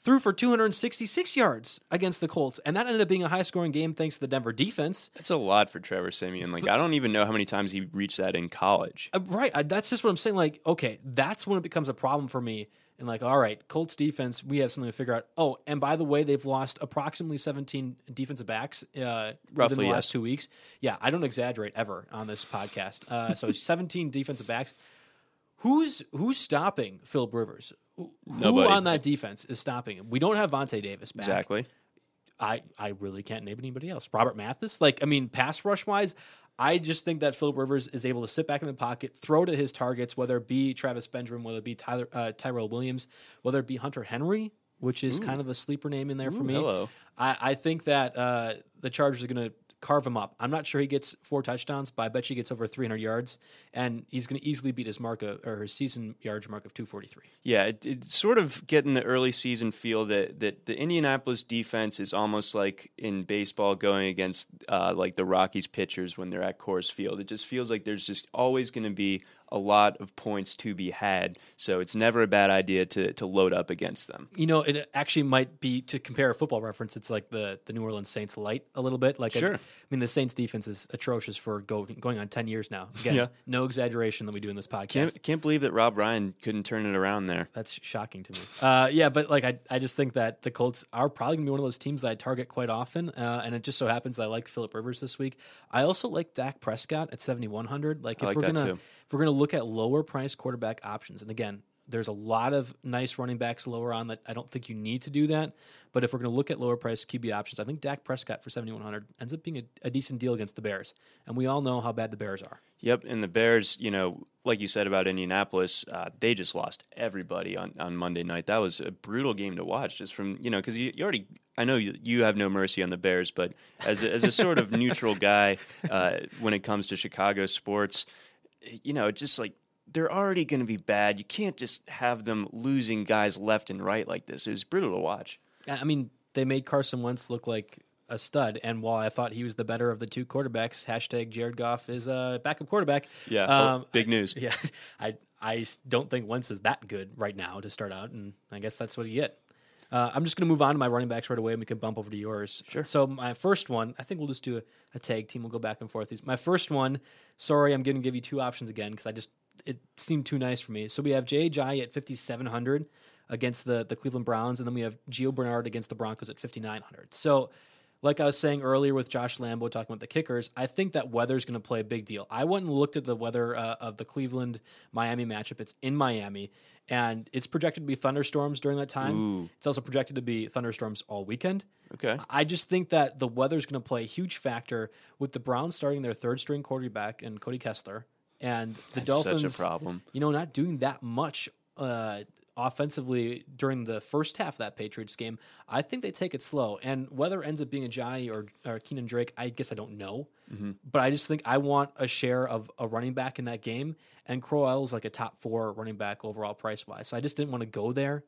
threw 0.02 0.20
for 0.20 0.34
266 0.34 1.36
yards 1.36 1.80
against 1.92 2.22
the 2.22 2.28
Colts, 2.28 2.60
and 2.66 2.76
that 2.76 2.88
ended 2.88 3.02
up 3.02 3.08
being 3.08 3.24
a 3.24 3.30
high 3.30 3.44
scoring 3.44 3.72
game 3.72 3.94
thanks 3.94 4.16
to 4.16 4.22
the 4.22 4.28
Denver 4.28 4.52
defense. 4.52 5.12
That's 5.14 5.30
a 5.30 5.38
lot 5.38 5.70
for 5.70 5.80
Trevor 5.80 6.12
Siemian. 6.12 6.52
Like, 6.52 6.68
I 6.68 6.78
don't 6.78 6.94
even 6.94 7.12
know 7.12 7.26
how 7.26 7.32
many 7.32 7.46
times 7.46 7.72
he 7.72 7.82
reached 7.82 8.18
that 8.18 8.36
in 8.36 8.50
college. 8.50 9.10
Uh, 9.14 9.20
right. 9.28 9.52
I, 9.54 9.64
that's 9.64 9.90
just 9.90 10.04
what 10.04 10.10
I'm 10.10 10.18
saying. 10.18 10.36
Like, 10.36 10.60
okay, 10.66 11.00
that's 11.06 11.46
when 11.46 11.58
it 11.58 11.62
becomes 11.62 11.88
a 11.88 11.94
problem 11.94 12.28
for 12.28 12.42
me. 12.42 12.68
And 12.98 13.08
like, 13.08 13.24
all 13.24 13.38
right, 13.38 13.68
Colts 13.68 13.96
defense, 13.96 14.44
we 14.44 14.60
have 14.60 14.72
something 14.72 14.92
to 14.92 14.96
figure 14.96 15.16
out. 15.16 15.26
Oh, 15.36 15.58
and 15.66 15.82
by 15.82 15.96
the 15.96 16.04
way, 16.04 16.24
they've 16.24 16.46
lost 16.46 16.78
approximately 16.82 17.38
17 17.38 17.96
defensive 18.14 18.46
backs 18.46 18.84
uh, 18.96 19.34
Roughly, 19.54 19.76
within 19.76 19.78
the 19.80 19.92
last 19.92 20.06
yes. 20.06 20.10
two 20.10 20.22
weeks. 20.22 20.48
Yeah, 20.82 20.98
I 21.02 21.10
don't 21.10 21.24
exaggerate 21.24 21.74
ever 21.76 22.08
on 22.12 22.28
this 22.28 22.46
podcast. 22.46 23.12
Uh, 23.12 23.34
so 23.34 23.52
17 23.52 24.10
defensive 24.12 24.46
backs. 24.46 24.76
Who's 25.62 26.02
who's 26.12 26.38
stopping 26.38 27.00
Philip 27.04 27.34
Rivers? 27.34 27.74
Who 27.98 28.12
Nobody. 28.26 28.70
on 28.70 28.86
that 28.86 29.02
defense 29.02 29.46
is 29.46 29.60
stopping 29.60 29.98
him? 29.98 30.10
We 30.10 30.20
don't 30.20 30.36
have 30.36 30.52
Vontae 30.52 30.82
Davis 30.82 31.12
back. 31.12 31.26
Exactly. 31.26 31.68
I 32.40 32.64
I 32.80 32.90
really 33.00 33.22
can't 33.22 33.46
name 33.46 33.58
anybody 33.60 33.90
else. 33.90 34.10
Robert 34.12 34.36
Mathis, 34.36 34.82
like 34.82 35.00
I 35.04 35.06
mean, 35.06 35.30
pass 35.30 35.64
rush 35.64 35.86
wise, 35.86 36.16
I 36.58 36.80
just 36.80 37.06
think 37.06 37.20
that 37.20 37.36
Philip 37.36 37.58
Rivers 37.58 37.88
is 37.88 38.06
able 38.06 38.22
to 38.22 38.28
sit 38.28 38.48
back 38.48 38.62
in 38.62 38.68
the 38.68 38.74
pocket, 38.74 39.16
throw 39.16 39.46
to 39.46 39.56
his 39.56 39.72
targets, 39.72 40.18
whether 40.18 40.38
it 40.38 40.48
be 40.48 40.74
Travis 40.74 41.08
Benjamin, 41.08 41.44
whether 41.44 41.60
it 41.60 41.64
be 41.64 41.76
Tyler 41.76 42.08
uh, 42.12 42.32
Tyrell 42.38 42.68
Williams, 42.68 43.08
whether 43.44 43.60
it 43.60 43.68
be 43.68 43.76
Hunter 43.76 44.04
Henry, 44.04 44.52
which 44.80 45.04
is 45.04 45.20
kind 45.20 45.40
of 45.40 45.48
a 45.48 45.54
sleeper 45.54 45.90
name 45.90 46.10
in 46.10 46.18
there 46.18 46.32
for 46.32 46.44
me. 46.44 46.56
hello. 46.56 46.90
I, 47.18 47.38
I 47.40 47.54
think 47.54 47.84
that 47.84 48.18
uh, 48.18 48.54
the 48.80 48.90
Chargers 48.90 49.24
are 49.24 49.28
going 49.28 49.50
to 49.50 49.54
carve 49.82 50.06
him 50.06 50.16
up. 50.16 50.36
I'm 50.40 50.52
not 50.52 50.66
sure 50.66 50.80
he 50.80 50.88
gets 50.88 51.16
four 51.24 51.42
touchdowns, 51.42 51.92
but 51.92 52.04
I 52.04 52.10
bet 52.10 52.26
he 52.28 52.36
gets 52.36 52.52
over 52.52 52.68
300 52.68 52.98
yards, 52.98 53.40
and 53.74 54.06
he's 54.10 54.28
going 54.28 54.40
to 54.40 54.48
easily 54.48 54.72
beat 54.72 54.88
his 54.88 55.00
mark 55.00 55.24
of, 55.24 55.40
or 55.46 55.64
his 55.64 55.74
season 55.74 56.16
yards 56.22 56.48
mark 56.48 56.66
of 56.66 56.74
243. 56.74 57.24
Yeah, 57.44 57.66
it, 57.66 57.86
it's 57.86 58.16
sort 58.16 58.38
of 58.38 58.66
getting 58.68 58.94
the 58.94 59.04
early 59.04 59.32
season 59.32 59.72
feel 59.72 60.06
that, 60.06 60.40
that 60.40 60.68
the 60.68 60.78
Indianapolis 60.78 61.44
defense 61.44 62.00
is 62.00 62.14
almost 62.14 62.56
like 62.56 62.92
in 62.98 63.24
baseball 63.24 63.76
going 63.76 64.08
against 64.08 64.48
uh, 64.70 64.94
like 64.96 65.16
the 65.16 65.26
Rockies 65.26 65.68
pitchers 65.68 66.18
when 66.18 66.30
they're 66.30 66.44
at 66.44 66.60
Coors 66.60 66.92
Field. 66.92 67.20
It 67.20 67.28
just 67.28 67.48
feels 67.48 67.70
like 67.70 67.84
there's 67.84 68.06
just 68.06 68.28
always 68.34 68.72
going 68.72 68.86
to 68.86 68.90
be 68.92 69.24
a 69.52 69.58
lot 69.58 69.98
of 70.00 70.16
points 70.16 70.56
to 70.58 70.74
be 70.74 70.92
had. 70.92 71.38
So 71.58 71.80
it's 71.80 71.96
never 71.96 72.22
a 72.22 72.28
bad 72.28 72.50
idea 72.50 72.86
to 72.88 73.14
to 73.14 73.26
load 73.26 73.54
up 73.54 73.70
against 73.70 74.08
them. 74.08 74.30
You 74.36 74.48
know, 74.48 74.62
it 74.62 74.90
actually 74.94 75.24
might 75.24 75.60
be 75.60 75.82
to 75.84 76.00
compare 76.00 76.30
a 76.30 76.36
football 76.36 76.62
reference. 76.62 76.96
It's 76.96 77.10
like 77.10 77.30
the 77.30 77.60
the 77.66 77.74
New 77.74 77.84
Orleans 77.84 78.10
Saints 78.10 78.38
light 78.38 78.64
a 78.76 78.82
little 78.82 78.98
bit. 78.98 79.20
Like, 79.20 79.34
Sure. 79.34 79.56
I, 79.56 79.60
mean, 79.90 80.00
the 80.00 80.08
Saints 80.08 80.34
defense 80.34 80.68
is 80.68 80.88
atrocious 80.92 81.36
for 81.36 81.62
go, 81.62 81.86
going 81.86 82.18
on 82.18 82.28
ten 82.30 82.48
years 82.48 82.72
now. 82.72 82.90
Again, 83.02 83.16
Yeah. 83.16 83.28
no 83.46 83.66
exaggeration 83.66 84.26
that 84.26 84.32
we 84.34 84.40
do 84.40 84.50
in 84.50 84.56
this 84.56 84.68
podcast. 84.68 84.90
Can't 84.90 85.24
can't 85.24 85.42
believe 85.42 85.62
that 85.62 85.74
Rob 85.74 85.98
Ryan 85.98 86.34
couldn't 86.42 86.64
turn 86.64 86.86
it 86.86 86.96
around 86.96 87.26
there. 87.26 87.50
That's 87.54 87.78
shocking 87.82 88.24
to 88.24 88.34
me. 88.34 88.40
Uh, 88.62 88.88
yeah, 88.92 89.10
but 89.10 89.30
like 89.30 89.44
I, 89.44 89.60
I 89.70 89.80
just 89.80 89.96
think 89.96 90.14
that 90.14 90.44
the 90.44 90.52
Colts 90.52 90.86
are 90.94 91.10
probably 91.10 91.38
gonna 91.38 91.46
be 91.46 91.52
one 91.52 91.60
of 91.60 91.66
those 91.66 91.78
teams 91.80 92.04
that 92.04 92.12
I 92.12 92.16
target 92.16 92.48
quite 92.48 92.70
often, 92.70 93.10
uh, 93.10 93.42
and 93.44 93.56
it 93.56 93.64
just 93.64 93.78
so 93.78 93.88
happens 93.88 94.20
I 94.20 94.28
like 94.28 94.48
Philip 94.48 94.74
Rivers 94.74 95.00
this 95.00 95.18
week. 95.18 95.38
I 95.72 95.84
also 95.84 96.08
like 96.08 96.34
Dak 96.34 96.60
Prescott 96.62 97.10
at 97.12 97.20
seventy 97.20 97.48
one 97.48 97.66
hundred. 97.66 98.04
Like 98.04 98.18
if 98.18 98.24
I 98.24 98.26
like 98.28 98.36
we're 98.38 98.42
that 98.44 98.56
gonna 98.56 98.74
too. 98.74 98.80
We're 99.14 99.20
gonna 99.20 99.32
look 99.32 99.54
at 99.54 99.66
lower 99.66 100.04
price 100.04 100.36
quarterback 100.36 100.82
options, 100.84 101.22
and 101.22 101.32
again, 101.32 101.64
there's 101.88 102.08
a 102.08 102.14
lot 102.14 102.54
of 102.54 102.74
nice 102.84 103.18
running 103.18 103.38
backs 103.38 103.68
lower 103.68 103.94
on 103.94 104.08
that. 104.08 104.22
I 104.28 104.34
don't 104.34 104.50
think 104.50 104.70
you 104.70 104.76
need 104.76 105.04
to 105.04 105.10
do 105.10 105.28
that. 105.28 105.54
But 105.94 106.04
if 106.04 106.14
we're 106.14 106.20
going 106.20 106.32
to 106.32 106.36
look 106.36 106.50
at 106.50 106.60
lower 106.60 106.78
price 106.78 107.04
QB 107.04 107.34
options, 107.34 107.60
I 107.60 107.66
think 107.66 107.82
Dak 107.82 108.04
Prescott 108.04 108.44
for 108.44 108.50
7,100 108.50 109.08
ends 109.20 109.34
up 109.34 109.44
being 109.44 109.58
a, 109.58 109.64
a 109.84 109.90
decent 109.90 110.20
deal 110.20 110.34
against 110.34 110.56
the 110.56 110.62
Bears. 110.62 110.94
And 111.28 111.36
we 111.36 111.48
all 111.48 111.62
know 111.62 111.82
how 111.82 111.92
bad 111.92 112.12
the 112.12 112.18
Bears 112.18 112.42
are. 112.42 112.62
Yep, 112.80 113.04
and 113.08 113.22
the 113.22 113.28
Bears, 113.28 113.78
you 113.80 113.92
know, 113.92 114.26
like 114.44 114.60
you 114.60 114.68
said 114.68 114.88
about 114.88 115.08
Indianapolis, 115.08 115.86
uh, 115.92 116.10
they 116.20 116.34
just 116.34 116.56
lost 116.56 116.84
everybody 116.96 117.58
on, 117.58 117.74
on 117.78 117.96
Monday 117.96 118.24
night. 118.24 118.48
That 118.48 118.58
was 118.58 118.80
a 118.80 118.92
brutal 118.92 119.34
game 119.34 119.58
to 119.58 119.66
watch, 119.66 119.98
just 119.98 120.16
from 120.16 120.38
you 120.40 120.50
know, 120.50 120.58
because 120.58 120.80
you, 120.80 120.92
you 120.96 121.04
already, 121.04 121.28
I 121.58 121.66
know 121.66 121.76
you, 121.76 121.96
you 122.02 122.24
have 122.24 122.38
no 122.38 122.50
mercy 122.50 122.82
on 122.82 122.90
the 122.90 122.98
Bears, 122.98 123.30
but 123.30 123.54
as 123.82 124.02
a, 124.04 124.12
as 124.12 124.24
a 124.24 124.32
sort 124.32 124.58
of 124.58 124.72
neutral 124.72 125.14
guy 125.14 125.58
uh, 125.90 126.20
when 126.40 126.54
it 126.56 126.64
comes 126.64 126.88
to 126.88 126.96
Chicago 126.96 127.46
sports, 127.46 128.06
you 128.84 128.94
know, 128.94 129.12
just 129.12 129.40
like 129.40 129.54
they're 129.92 130.12
already 130.12 130.46
going 130.46 130.60
to 130.62 130.66
be 130.66 130.78
bad. 130.78 131.20
You 131.20 131.26
can't 131.26 131.58
just 131.58 131.88
have 131.90 132.24
them 132.26 132.48
losing 132.52 133.04
guys 133.04 133.38
left 133.38 133.70
and 133.70 133.84
right 133.84 134.08
like 134.08 134.26
this. 134.26 134.48
It 134.48 134.52
was 134.52 134.64
brutal 134.64 134.92
to 134.92 134.98
watch. 134.98 135.40
I 135.68 135.78
I 135.78 135.84
mean, 135.84 136.10
they 136.34 136.46
made 136.46 136.66
Carson 136.66 137.02
Wentz 137.02 137.30
look 137.30 137.48
like 137.48 137.80
a 138.08 138.18
stud. 138.18 138.60
And 138.64 138.82
while 138.82 138.98
I 138.98 139.10
thought 139.10 139.32
he 139.34 139.44
was 139.44 139.56
the 139.56 139.64
better 139.66 139.90
of 139.92 140.00
the 140.00 140.06
two 140.06 140.26
quarterbacks, 140.26 140.86
hashtag 140.86 141.30
Jared 141.30 141.58
Goff 141.58 141.90
is 141.90 142.08
a 142.08 142.40
backup 142.44 142.68
quarterback. 142.70 143.08
Yeah, 143.28 143.46
Um, 143.46 143.86
big 143.92 144.08
news. 144.08 144.34
Yeah, 144.38 144.54
I 145.00 145.16
I 145.42 145.66
don't 145.88 146.10
think 146.10 146.28
Wentz 146.28 146.52
is 146.52 146.60
that 146.62 146.88
good 146.88 147.12
right 147.18 147.36
now 147.36 147.60
to 147.62 147.70
start 147.70 147.92
out, 147.92 148.12
and 148.12 148.34
I 148.52 148.60
guess 148.60 148.78
that's 148.78 148.96
what 148.96 149.08
you 149.08 149.16
get. 149.22 149.40
Uh, 149.92 150.10
I'm 150.14 150.24
just 150.24 150.38
going 150.38 150.48
to 150.48 150.52
move 150.52 150.62
on 150.62 150.74
to 150.74 150.80
my 150.80 150.88
running 150.88 151.10
backs 151.10 151.30
right 151.30 151.38
away, 151.38 151.54
and 151.54 151.60
we 151.60 151.66
can 151.66 151.78
bump 151.78 151.98
over 151.98 152.10
to 152.10 152.18
yours. 152.18 152.64
Sure. 152.68 152.84
So 152.84 153.06
my 153.06 153.34
first 153.34 153.70
one, 153.70 153.94
I 154.00 154.04
think 154.04 154.20
we'll 154.20 154.28
just 154.28 154.44
do 154.44 154.58
a, 154.58 154.62
a 154.96 155.00
tag 155.00 155.28
team. 155.28 155.44
We'll 155.44 155.52
go 155.52 155.60
back 155.60 155.82
and 155.82 155.92
forth. 155.92 156.10
These 156.10 156.26
my 156.26 156.38
first 156.38 156.72
one. 156.72 157.00
Sorry, 157.38 157.74
I'm 157.74 157.84
going 157.84 157.98
to 157.98 158.02
give 158.02 158.16
you 158.16 158.22
two 158.22 158.40
options 158.40 158.70
again 158.70 158.92
because 158.92 159.06
I 159.06 159.12
just 159.12 159.30
it 159.66 159.80
seemed 159.98 160.26
too 160.26 160.38
nice 160.38 160.62
for 160.62 160.72
me. 160.72 160.88
So 160.88 161.02
we 161.02 161.12
have 161.12 161.26
Jay 161.26 161.50
Ajayi 161.50 161.82
at 161.82 161.94
5700 161.94 162.86
against 163.30 163.66
the 163.66 163.86
the 163.86 163.96
Cleveland 163.96 164.26
Browns, 164.26 164.60
and 164.60 164.68
then 164.68 164.74
we 164.74 164.82
have 164.82 164.98
Gio 165.10 165.34
Bernard 165.34 165.68
against 165.68 165.90
the 165.90 165.96
Broncos 165.96 166.30
at 166.30 166.40
5900. 166.40 167.14
So 167.14 167.50
like 168.02 168.20
I 168.20 168.26
was 168.26 168.38
saying 168.38 168.62
earlier 168.62 168.94
with 168.94 169.10
Josh 169.10 169.38
Lambo 169.38 169.70
talking 169.70 169.94
about 169.94 170.00
the 170.00 170.08
kickers, 170.08 170.50
I 170.58 170.66
think 170.68 170.94
that 170.94 171.12
weather's 171.12 171.46
going 171.46 171.54
to 171.54 171.60
play 171.60 171.82
a 171.82 171.84
big 171.84 172.06
deal. 172.06 172.28
I 172.32 172.46
went 172.46 172.66
and 172.66 172.74
looked 172.74 172.98
at 172.98 173.04
the 173.04 173.16
weather 173.16 173.56
uh, 173.56 173.76
of 173.80 173.98
the 173.98 174.06
Cleveland 174.06 174.60
Miami 174.92 175.26
matchup. 175.26 175.60
It's 175.60 175.76
in 175.82 175.96
Miami, 175.96 176.52
and 176.90 177.30
it's 177.32 177.48
projected 177.48 177.84
to 177.84 177.88
be 177.88 177.96
thunderstorms 177.96 178.60
during 178.60 178.78
that 178.80 178.90
time. 178.90 179.16
Ooh. 179.16 179.50
It's 179.58 179.68
also 179.68 179.82
projected 179.82 180.16
to 180.16 180.22
be 180.22 180.48
thunderstorms 180.48 181.04
all 181.08 181.26
weekend. 181.26 181.66
Okay. 181.94 182.18
I 182.30 182.44
just 182.44 182.68
think 182.70 182.90
that 182.90 183.20
the 183.20 183.28
weather's 183.28 183.66
going 183.66 183.82
to 183.82 183.88
play 183.88 184.04
a 184.04 184.08
huge 184.08 184.38
factor 184.38 184.90
with 185.20 185.34
the 185.34 185.40
Browns 185.40 185.76
starting 185.76 186.02
their 186.02 186.14
third 186.14 186.40
string 186.40 186.64
quarterback 186.64 187.22
and 187.22 187.40
Cody 187.40 187.60
Kessler, 187.60 188.06
and 188.40 188.74
the 188.76 188.82
That's 188.96 189.06
Dolphins. 189.06 189.42
such 189.42 189.56
a 189.56 189.58
problem. 189.58 190.02
You 190.12 190.22
know, 190.22 190.32
not 190.32 190.54
doing 190.54 190.80
that 190.80 191.04
much 191.04 191.50
uh, 191.78 192.22
offensively 192.58 193.46
during 193.56 193.86
the 193.86 194.02
first 194.02 194.38
half 194.38 194.56
of 194.56 194.58
that 194.60 194.76
Patriots 194.76 195.16
game. 195.16 195.40
I 195.68 195.82
think 195.82 196.02
they 196.04 196.12
take 196.12 196.34
it 196.34 196.42
slow, 196.42 196.80
and 196.84 197.08
whether 197.10 197.42
it 197.42 197.48
ends 197.48 197.62
up 197.62 197.70
being 197.70 197.88
Ajayi 197.90 198.30
or, 198.34 198.48
or 198.70 198.80
Kenyan 198.80 199.06
Drake, 199.06 199.34
I 199.38 199.50
guess 199.50 199.72
I 199.72 199.76
don't 199.76 199.98
know. 199.98 200.28
Mm-hmm. 200.54 200.72
But 200.90 201.02
I 201.02 201.10
just 201.12 201.28
think 201.28 201.42
I 201.46 201.58
want 201.58 201.92
a 201.96 202.08
share 202.08 202.48
of 202.48 202.70
a 202.78 202.88
running 202.88 203.14
back 203.14 203.40
in 203.40 203.46
that 203.46 203.62
game, 203.62 203.96
and 204.26 204.42
Crowell 204.42 204.84
is 204.84 204.94
like 204.94 205.06
a 205.06 205.10
top 205.10 205.42
four 205.42 205.72
running 205.72 205.96
back 205.96 206.26
overall 206.26 206.54
price 206.54 206.86
wise. 206.86 207.08
So 207.08 207.18
I 207.18 207.22
just 207.22 207.38
didn't 207.38 207.52
want 207.52 207.62
to 207.62 207.68
go 207.68 207.94
there. 207.94 208.24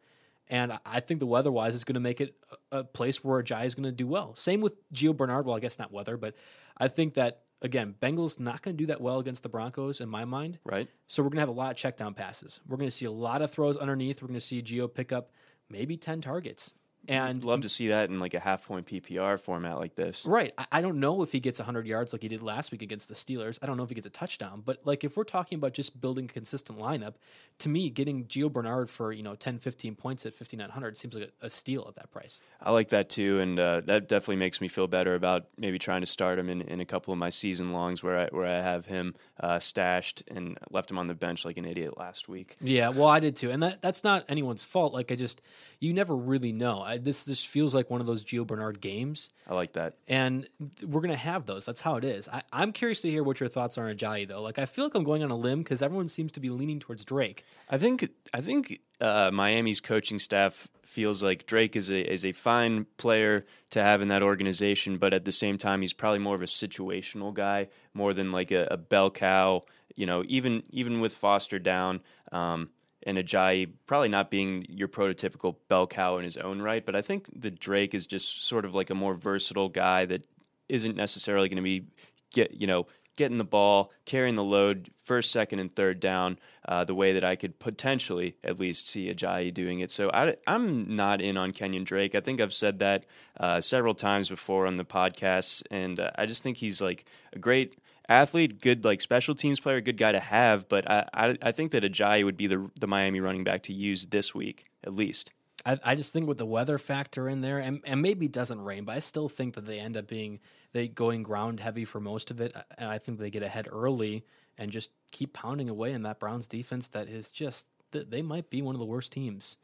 And 0.49 0.77
I- 0.85 0.99
think 0.99 1.19
the 1.19 1.25
weather 1.25 1.51
wise 1.51 1.73
is 1.73 1.83
going 1.83 1.93
to 1.95 2.01
make 2.01 2.19
it 2.21 2.35
a 2.51 2.79
a 2.79 2.83
place 2.83 3.23
where 3.23 3.41
Jai 3.43 3.65
is 3.65 3.75
going 3.75 3.83
to 3.83 3.91
do 3.91 4.07
well. 4.07 4.35
Same 4.35 4.59
with 4.59 4.73
Gio 4.91 5.15
Bernard. 5.15 5.45
Well, 5.45 5.55
I 5.55 5.59
guess 5.59 5.77
not 5.77 5.91
weather, 5.91 6.17
but 6.17 6.33
I 6.75 6.87
think 6.87 7.13
that 7.13 7.42
again, 7.63 7.95
Bengals 8.01 8.39
not 8.39 8.61
going 8.61 8.77
to 8.77 8.81
do 8.81 8.87
that 8.87 9.01
well 9.01 9.19
against 9.19 9.41
the 9.41 9.49
Broncos 9.49 10.01
in 10.01 10.09
my 10.09 10.25
mind. 10.25 10.59
Right. 10.63 10.87
So 11.07 11.23
we're 11.23 11.29
going 11.29 11.37
to 11.37 11.41
have 11.41 11.49
a 11.49 11.53
lot 11.53 11.71
of 11.71 11.77
check 11.77 11.97
down 11.97 12.13
passes. 12.13 12.59
We're 12.67 12.77
going 12.77 12.89
to 12.89 12.95
see 12.95 13.05
a 13.05 13.11
lot 13.11 13.41
of 13.41 13.49
throws 13.49 13.77
underneath. 13.77 14.21
We're 14.21 14.27
going 14.27 14.39
to 14.39 14.45
see 14.45 14.61
Gio 14.61 14.93
pick 14.93 15.11
up 15.11 15.31
maybe 15.69 15.97
10 15.97 16.21
targets. 16.21 16.73
And 17.07 17.43
Love 17.43 17.61
to 17.61 17.69
see 17.69 17.89
that 17.89 18.09
in 18.09 18.19
like 18.19 18.33
a 18.33 18.39
half 18.39 18.65
point 18.65 18.87
PPR 18.87 19.39
format 19.39 19.77
like 19.77 19.95
this. 19.95 20.25
Right. 20.25 20.53
I, 20.57 20.65
I 20.73 20.81
don't 20.81 20.99
know 20.99 21.21
if 21.21 21.31
he 21.31 21.39
gets 21.39 21.59
100 21.59 21.85
yards 21.85 22.13
like 22.13 22.21
he 22.21 22.27
did 22.27 22.41
last 22.41 22.71
week 22.71 22.81
against 22.81 23.09
the 23.09 23.15
Steelers. 23.15 23.59
I 23.61 23.65
don't 23.65 23.77
know 23.77 23.83
if 23.83 23.89
he 23.89 23.95
gets 23.95 24.07
a 24.07 24.11
touchdown. 24.11 24.63
But 24.65 24.81
like 24.85 25.03
if 25.03 25.17
we're 25.17 25.23
talking 25.23 25.57
about 25.57 25.73
just 25.73 25.99
building 25.99 26.25
a 26.25 26.27
consistent 26.29 26.79
lineup, 26.79 27.15
to 27.59 27.69
me, 27.69 27.89
getting 27.89 28.25
Gio 28.25 28.51
Bernard 28.51 28.89
for, 28.89 29.11
you 29.11 29.23
know, 29.23 29.35
10, 29.35 29.59
15 29.59 29.95
points 29.95 30.25
at 30.25 30.33
5,900 30.33 30.97
seems 30.97 31.13
like 31.13 31.31
a, 31.41 31.45
a 31.45 31.49
steal 31.49 31.85
at 31.87 31.95
that 31.95 32.11
price. 32.11 32.39
I 32.61 32.71
like 32.71 32.89
that 32.89 33.09
too, 33.09 33.39
and 33.39 33.59
uh, 33.59 33.81
that 33.85 34.07
definitely 34.07 34.37
makes 34.37 34.61
me 34.61 34.67
feel 34.67 34.87
better 34.87 35.15
about 35.15 35.47
maybe 35.57 35.77
trying 35.79 36.01
to 36.01 36.07
start 36.07 36.39
him 36.39 36.49
in, 36.49 36.61
in 36.61 36.79
a 36.79 36.85
couple 36.85 37.11
of 37.11 37.19
my 37.19 37.29
season 37.29 37.73
longs 37.73 38.01
where 38.01 38.19
I 38.19 38.27
where 38.31 38.45
I 38.45 38.61
have 38.61 38.85
him 38.85 39.15
uh, 39.39 39.59
stashed 39.59 40.23
and 40.27 40.57
left 40.71 40.89
him 40.89 40.97
on 40.97 41.07
the 41.07 41.13
bench 41.13 41.45
like 41.45 41.57
an 41.57 41.65
idiot 41.65 41.97
last 41.97 42.27
week. 42.29 42.55
Yeah, 42.61 42.89
well, 42.89 43.07
I 43.07 43.19
did 43.19 43.35
too, 43.35 43.51
and 43.51 43.61
that 43.63 43.81
that's 43.81 44.03
not 44.03 44.25
anyone's 44.29 44.63
fault. 44.63 44.93
Like 44.93 45.11
I 45.11 45.15
just, 45.15 45.41
you 45.83 45.93
never 45.93 46.15
really 46.15 46.53
know. 46.53 46.81
I, 46.81 46.97
this 46.97 47.25
this 47.25 47.43
feels 47.43 47.75
like 47.75 47.89
one 47.89 47.99
of 47.99 48.07
those 48.07 48.23
Gio 48.23 48.47
Bernard 48.47 48.79
games, 48.79 49.29
I 49.47 49.53
like 49.53 49.73
that. 49.73 49.95
and 50.07 50.47
we're 50.81 51.01
gonna 51.01 51.15
have 51.17 51.45
those. 51.45 51.65
That's 51.65 51.81
how 51.81 51.97
it 51.97 52.05
is. 52.05 52.29
I, 52.29 52.41
I'm 52.53 52.71
curious 52.71 53.01
to 53.01 53.09
hear 53.09 53.21
what 53.23 53.39
your 53.39 53.49
thoughts 53.49 53.77
are 53.77 53.89
on 53.89 53.95
Ajayi 53.95 54.27
though. 54.27 54.41
Like 54.41 54.57
I 54.59 54.65
feel 54.65 54.85
like 54.85 54.95
I'm 54.95 55.03
going 55.03 55.23
on 55.23 55.31
a 55.31 55.35
limb 55.35 55.59
because 55.59 55.81
everyone 55.81 56.07
seems 56.07 56.31
to 56.33 56.39
be 56.39 56.49
leaning 56.49 56.79
towards 56.79 57.03
Drake. 57.03 57.43
I 57.69 57.77
think 57.77 58.09
I 58.33 58.39
think 58.39 58.79
uh, 59.01 59.31
Miami's 59.33 59.81
coaching 59.81 60.19
staff 60.19 60.69
feels 60.83 61.21
like 61.21 61.45
Drake 61.45 61.75
is 61.75 61.89
a 61.89 61.99
is 62.11 62.23
a 62.23 62.31
fine 62.31 62.85
player 62.97 63.45
to 63.71 63.81
have 63.81 64.01
in 64.01 64.07
that 64.07 64.23
organization, 64.23 64.97
but 64.97 65.13
at 65.13 65.25
the 65.25 65.31
same 65.33 65.57
time, 65.57 65.81
he's 65.81 65.93
probably 65.93 66.19
more 66.19 66.35
of 66.35 66.41
a 66.41 66.45
situational 66.45 67.33
guy 67.33 67.67
more 67.93 68.13
than 68.13 68.31
like 68.31 68.51
a, 68.51 68.67
a 68.71 68.77
bell 68.77 69.11
cow. 69.11 69.61
You 69.95 70.05
know, 70.05 70.23
even 70.27 70.63
even 70.69 71.01
with 71.01 71.13
Foster 71.13 71.59
down. 71.59 72.01
Um, 72.31 72.69
and 73.05 73.17
Ajayi 73.17 73.71
probably 73.85 74.09
not 74.09 74.29
being 74.29 74.65
your 74.69 74.87
prototypical 74.87 75.55
bell 75.67 75.87
cow 75.87 76.17
in 76.17 76.23
his 76.23 76.37
own 76.37 76.61
right, 76.61 76.85
but 76.85 76.95
I 76.95 77.01
think 77.01 77.27
that 77.41 77.59
Drake 77.59 77.93
is 77.93 78.07
just 78.07 78.47
sort 78.47 78.65
of 78.65 78.73
like 78.73 78.89
a 78.89 78.95
more 78.95 79.13
versatile 79.13 79.69
guy 79.69 80.05
that 80.05 80.25
isn't 80.69 80.95
necessarily 80.95 81.49
going 81.49 81.57
to 81.57 81.63
be 81.63 81.85
get 82.31 82.51
you 82.53 82.67
know 82.67 82.87
getting 83.15 83.37
the 83.37 83.43
ball, 83.43 83.91
carrying 84.05 84.35
the 84.35 84.43
load, 84.43 84.89
first, 85.03 85.31
second, 85.31 85.59
and 85.59 85.75
third 85.75 85.99
down, 85.99 86.39
uh, 86.67 86.83
the 86.83 86.95
way 86.95 87.13
that 87.13 87.23
I 87.23 87.35
could 87.35 87.59
potentially 87.59 88.35
at 88.43 88.59
least 88.59 88.87
see 88.87 89.13
Ajayi 89.13 89.53
doing 89.53 89.81
it. 89.81 89.91
So 89.91 90.09
I, 90.11 90.35
am 90.47 90.95
not 90.95 91.21
in 91.21 91.37
on 91.37 91.51
Kenyan 91.51 91.83
Drake. 91.83 92.15
I 92.15 92.21
think 92.21 92.41
I've 92.41 92.53
said 92.53 92.79
that 92.79 93.05
uh, 93.39 93.61
several 93.61 93.93
times 93.93 94.29
before 94.29 94.65
on 94.65 94.77
the 94.77 94.85
podcast, 94.85 95.63
and 95.69 95.99
uh, 95.99 96.11
I 96.15 96.25
just 96.25 96.41
think 96.43 96.57
he's 96.57 96.81
like 96.81 97.05
a 97.33 97.39
great 97.39 97.77
athlete, 98.09 98.61
good 98.61 98.83
like 98.85 99.01
special 99.01 99.35
teams 99.35 99.59
player, 99.59 99.81
good 99.81 99.97
guy 99.97 100.11
to 100.11 100.19
have. 100.19 100.67
But 100.69 100.89
I, 100.89 101.07
I, 101.13 101.37
I 101.41 101.51
think 101.51 101.71
that 101.71 101.83
Ajayi 101.83 102.23
would 102.23 102.37
be 102.37 102.47
the 102.47 102.69
the 102.79 102.87
Miami 102.87 103.19
running 103.19 103.43
back 103.43 103.63
to 103.63 103.73
use 103.73 104.07
this 104.07 104.33
week 104.33 104.65
at 104.83 104.93
least. 104.93 105.31
I, 105.65 105.79
I 105.83 105.95
just 105.95 106.11
think 106.11 106.27
with 106.27 106.37
the 106.37 106.45
weather 106.45 106.77
factor 106.77 107.29
in 107.29 107.41
there, 107.41 107.59
and, 107.59 107.81
and 107.85 108.01
maybe 108.01 108.25
it 108.25 108.33
doesn't 108.33 108.61
rain, 108.61 108.83
but 108.83 108.95
I 108.95 108.99
still 108.99 109.29
think 109.29 109.55
that 109.55 109.65
they 109.65 109.79
end 109.79 109.95
up 109.95 110.07
being 110.07 110.39
they 110.73 110.87
going 110.87 111.23
ground 111.23 111.59
heavy 111.59 111.85
for 111.85 111.99
most 111.99 112.31
of 112.31 112.41
it, 112.41 112.53
and 112.77 112.89
I 112.89 112.97
think 112.97 113.19
they 113.19 113.29
get 113.29 113.43
ahead 113.43 113.67
early 113.71 114.25
and 114.57 114.71
just 114.71 114.89
keep 115.11 115.33
pounding 115.33 115.69
away 115.69 115.93
in 115.93 116.03
that 116.03 116.19
Browns 116.19 116.47
defense 116.47 116.87
that 116.89 117.07
is 117.07 117.29
just 117.29 117.65
they 117.91 118.23
might 118.23 118.49
be 118.49 118.61
one 118.61 118.75
of 118.75 118.79
the 118.79 118.85
worst 118.85 119.11
teams. 119.11 119.57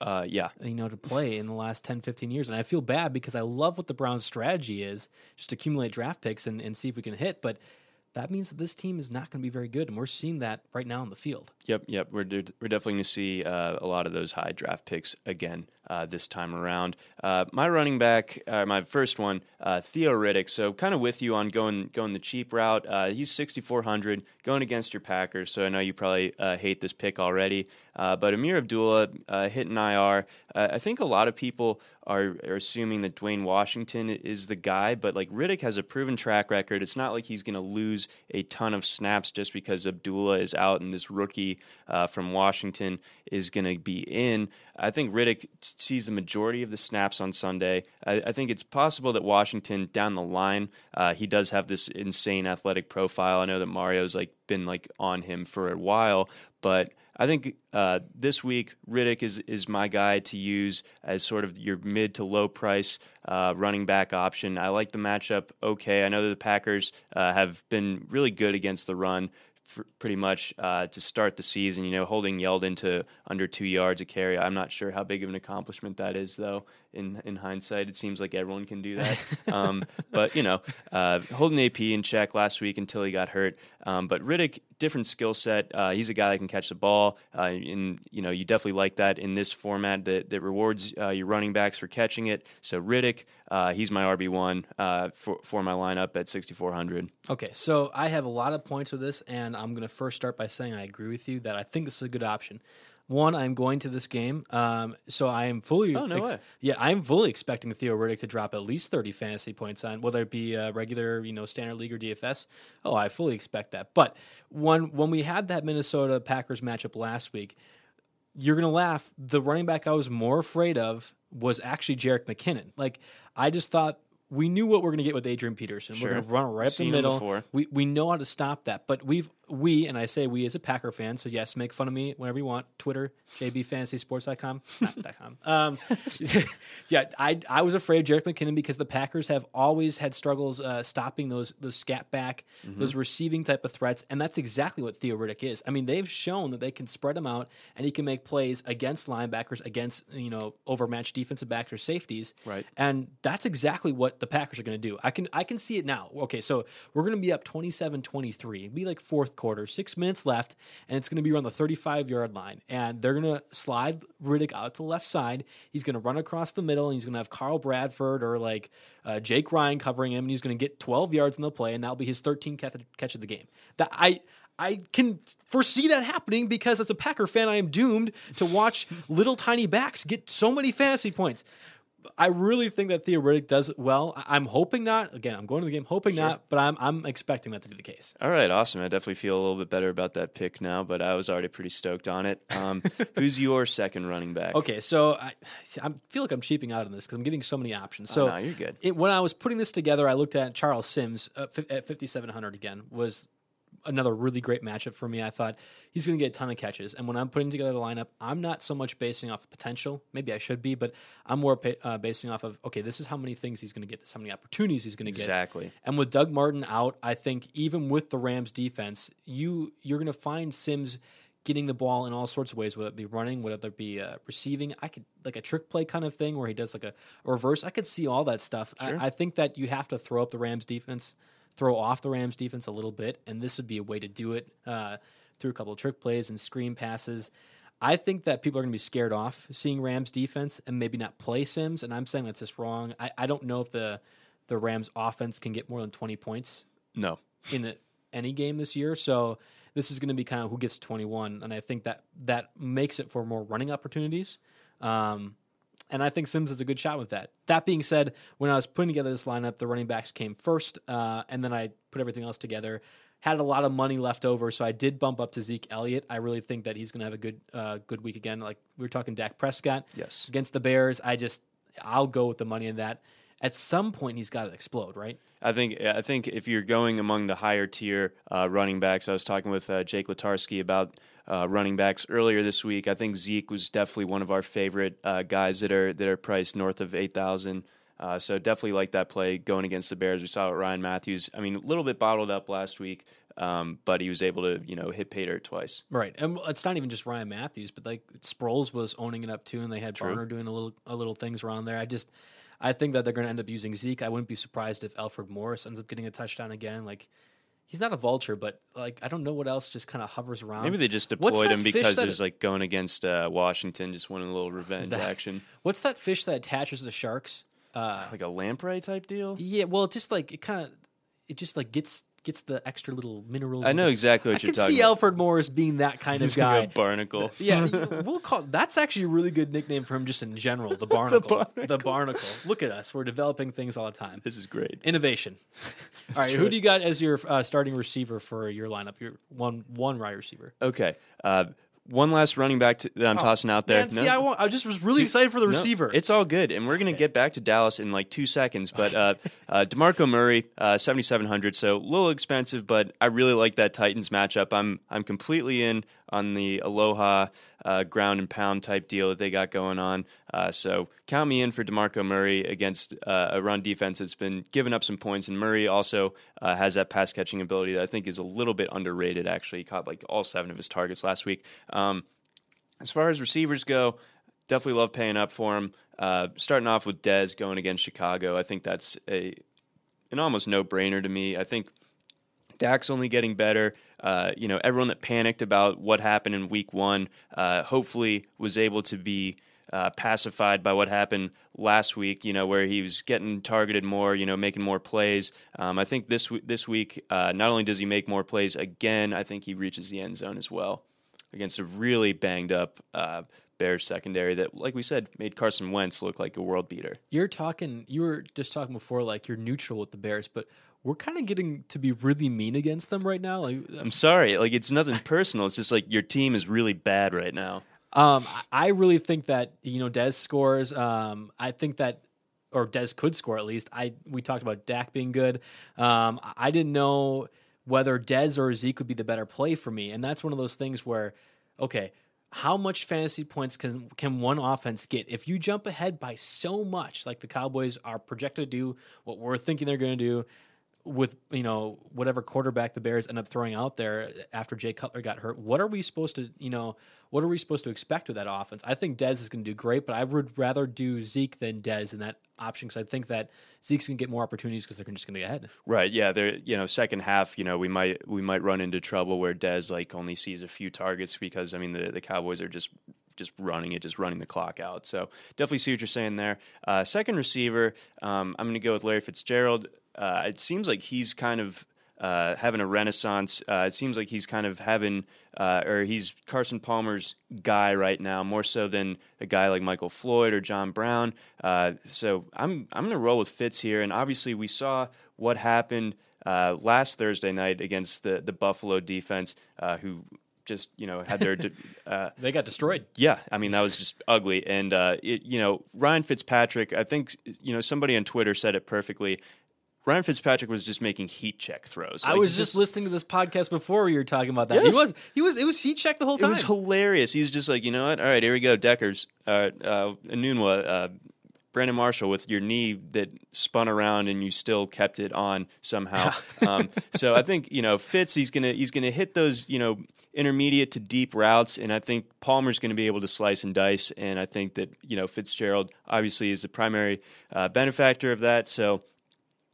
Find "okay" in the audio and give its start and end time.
65.62-66.04, 97.30-97.50, 156.16-156.40, 194.54-194.80, 212.64-212.80, 340.62-340.96, 431.60-431.92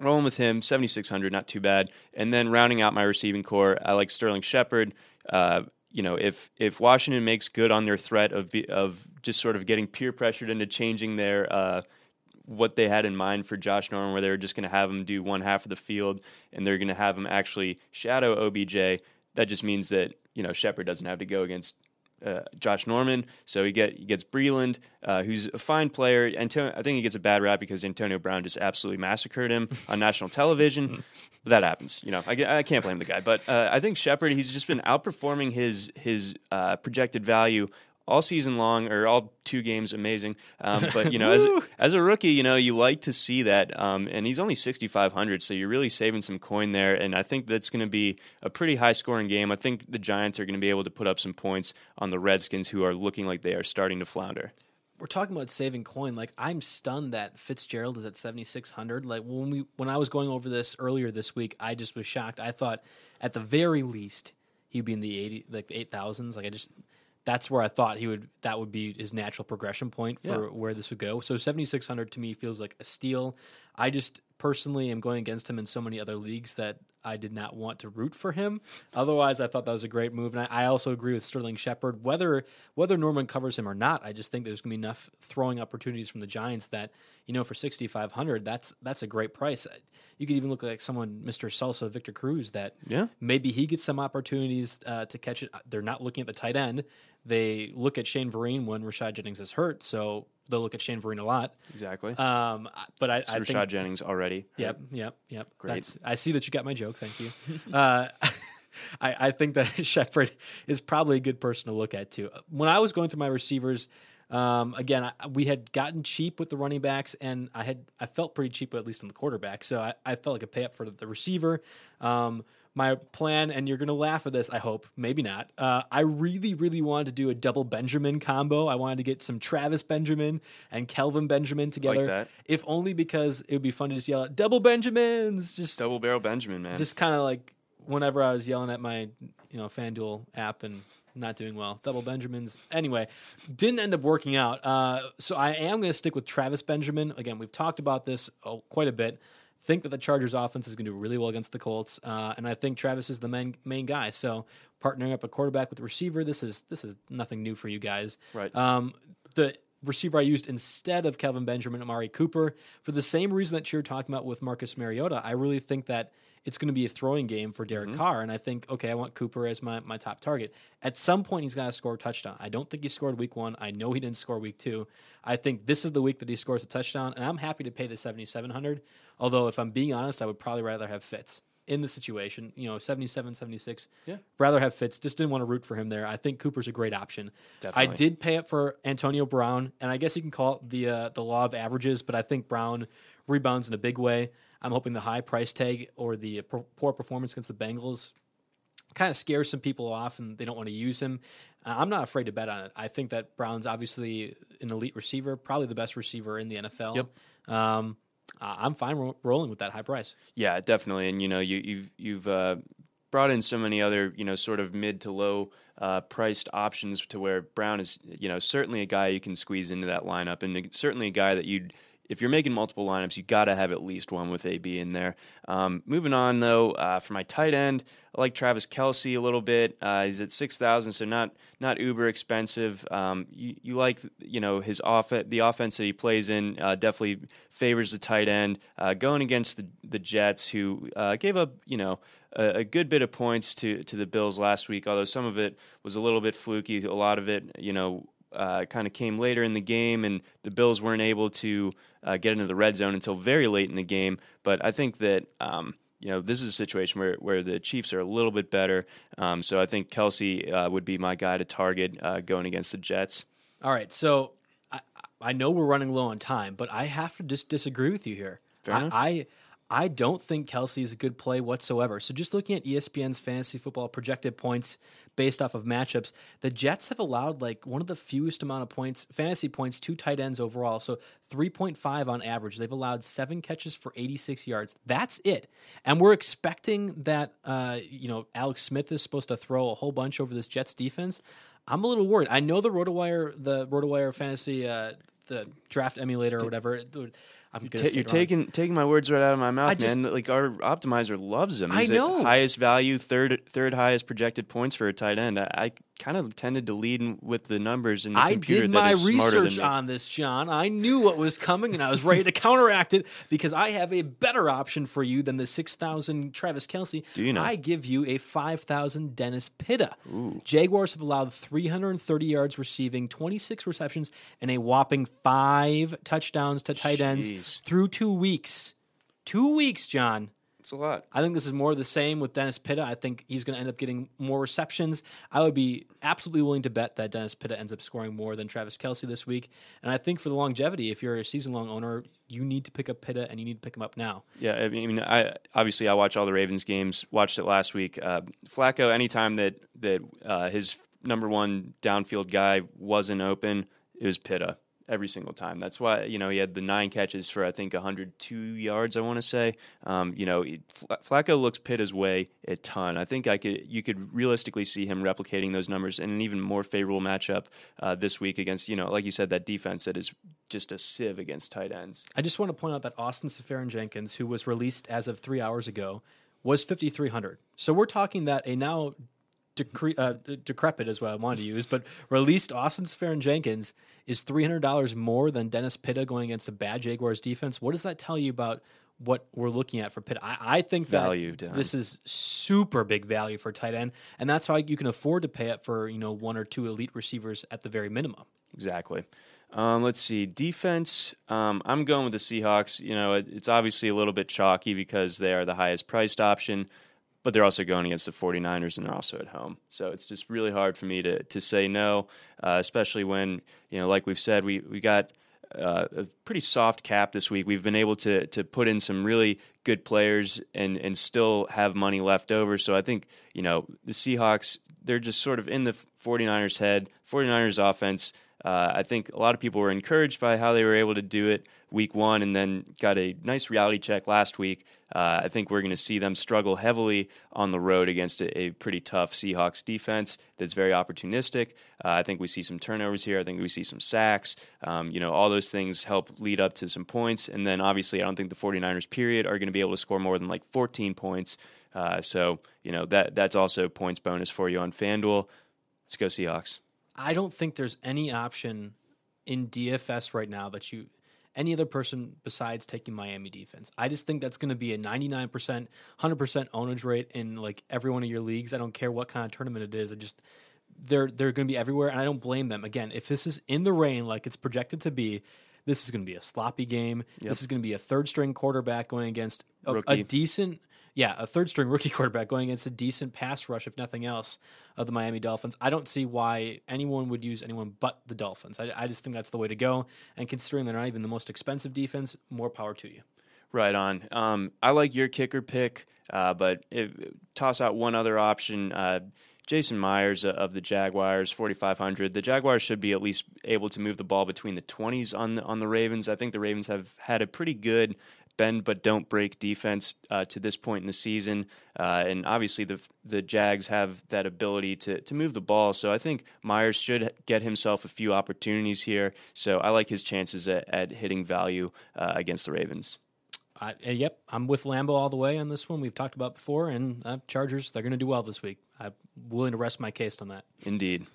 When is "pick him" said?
343.61-343.83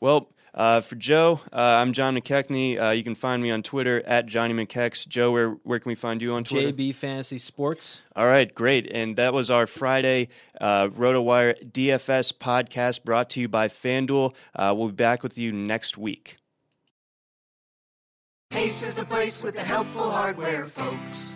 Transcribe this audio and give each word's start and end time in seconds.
Well, 0.00 0.28
uh, 0.56 0.80
for 0.80 0.94
Joe, 0.94 1.40
uh, 1.52 1.56
I'm 1.56 1.92
John 1.92 2.16
McKechnie. 2.16 2.80
Uh, 2.80 2.90
you 2.90 3.04
can 3.04 3.14
find 3.14 3.42
me 3.42 3.50
on 3.50 3.62
Twitter 3.62 4.02
at 4.06 4.26
Johnny 4.26 4.54
McKex. 4.54 5.06
Joe, 5.06 5.30
where 5.30 5.50
where 5.64 5.78
can 5.78 5.90
we 5.90 5.94
find 5.94 6.22
you 6.22 6.32
on 6.32 6.44
Twitter? 6.44 6.72
JB 6.72 6.94
Fantasy 6.94 7.36
Sports. 7.36 8.00
All 8.14 8.26
right, 8.26 8.52
great. 8.54 8.90
And 8.90 9.16
that 9.16 9.34
was 9.34 9.50
our 9.50 9.66
Friday 9.66 10.28
uh, 10.58 10.88
RotoWire 10.88 11.70
DFS 11.72 12.32
podcast 12.32 13.04
brought 13.04 13.28
to 13.30 13.40
you 13.40 13.48
by 13.48 13.68
FanDuel. 13.68 14.34
Uh, 14.54 14.74
we'll 14.76 14.88
be 14.88 14.94
back 14.94 15.22
with 15.22 15.36
you 15.36 15.52
next 15.52 15.98
week. 15.98 16.38
Ace 18.52 18.82
is 18.82 18.98
a 18.98 19.04
place 19.04 19.42
with 19.42 19.56
the 19.56 19.62
helpful 19.62 20.10
hardware, 20.10 20.64
folks. 20.64 21.35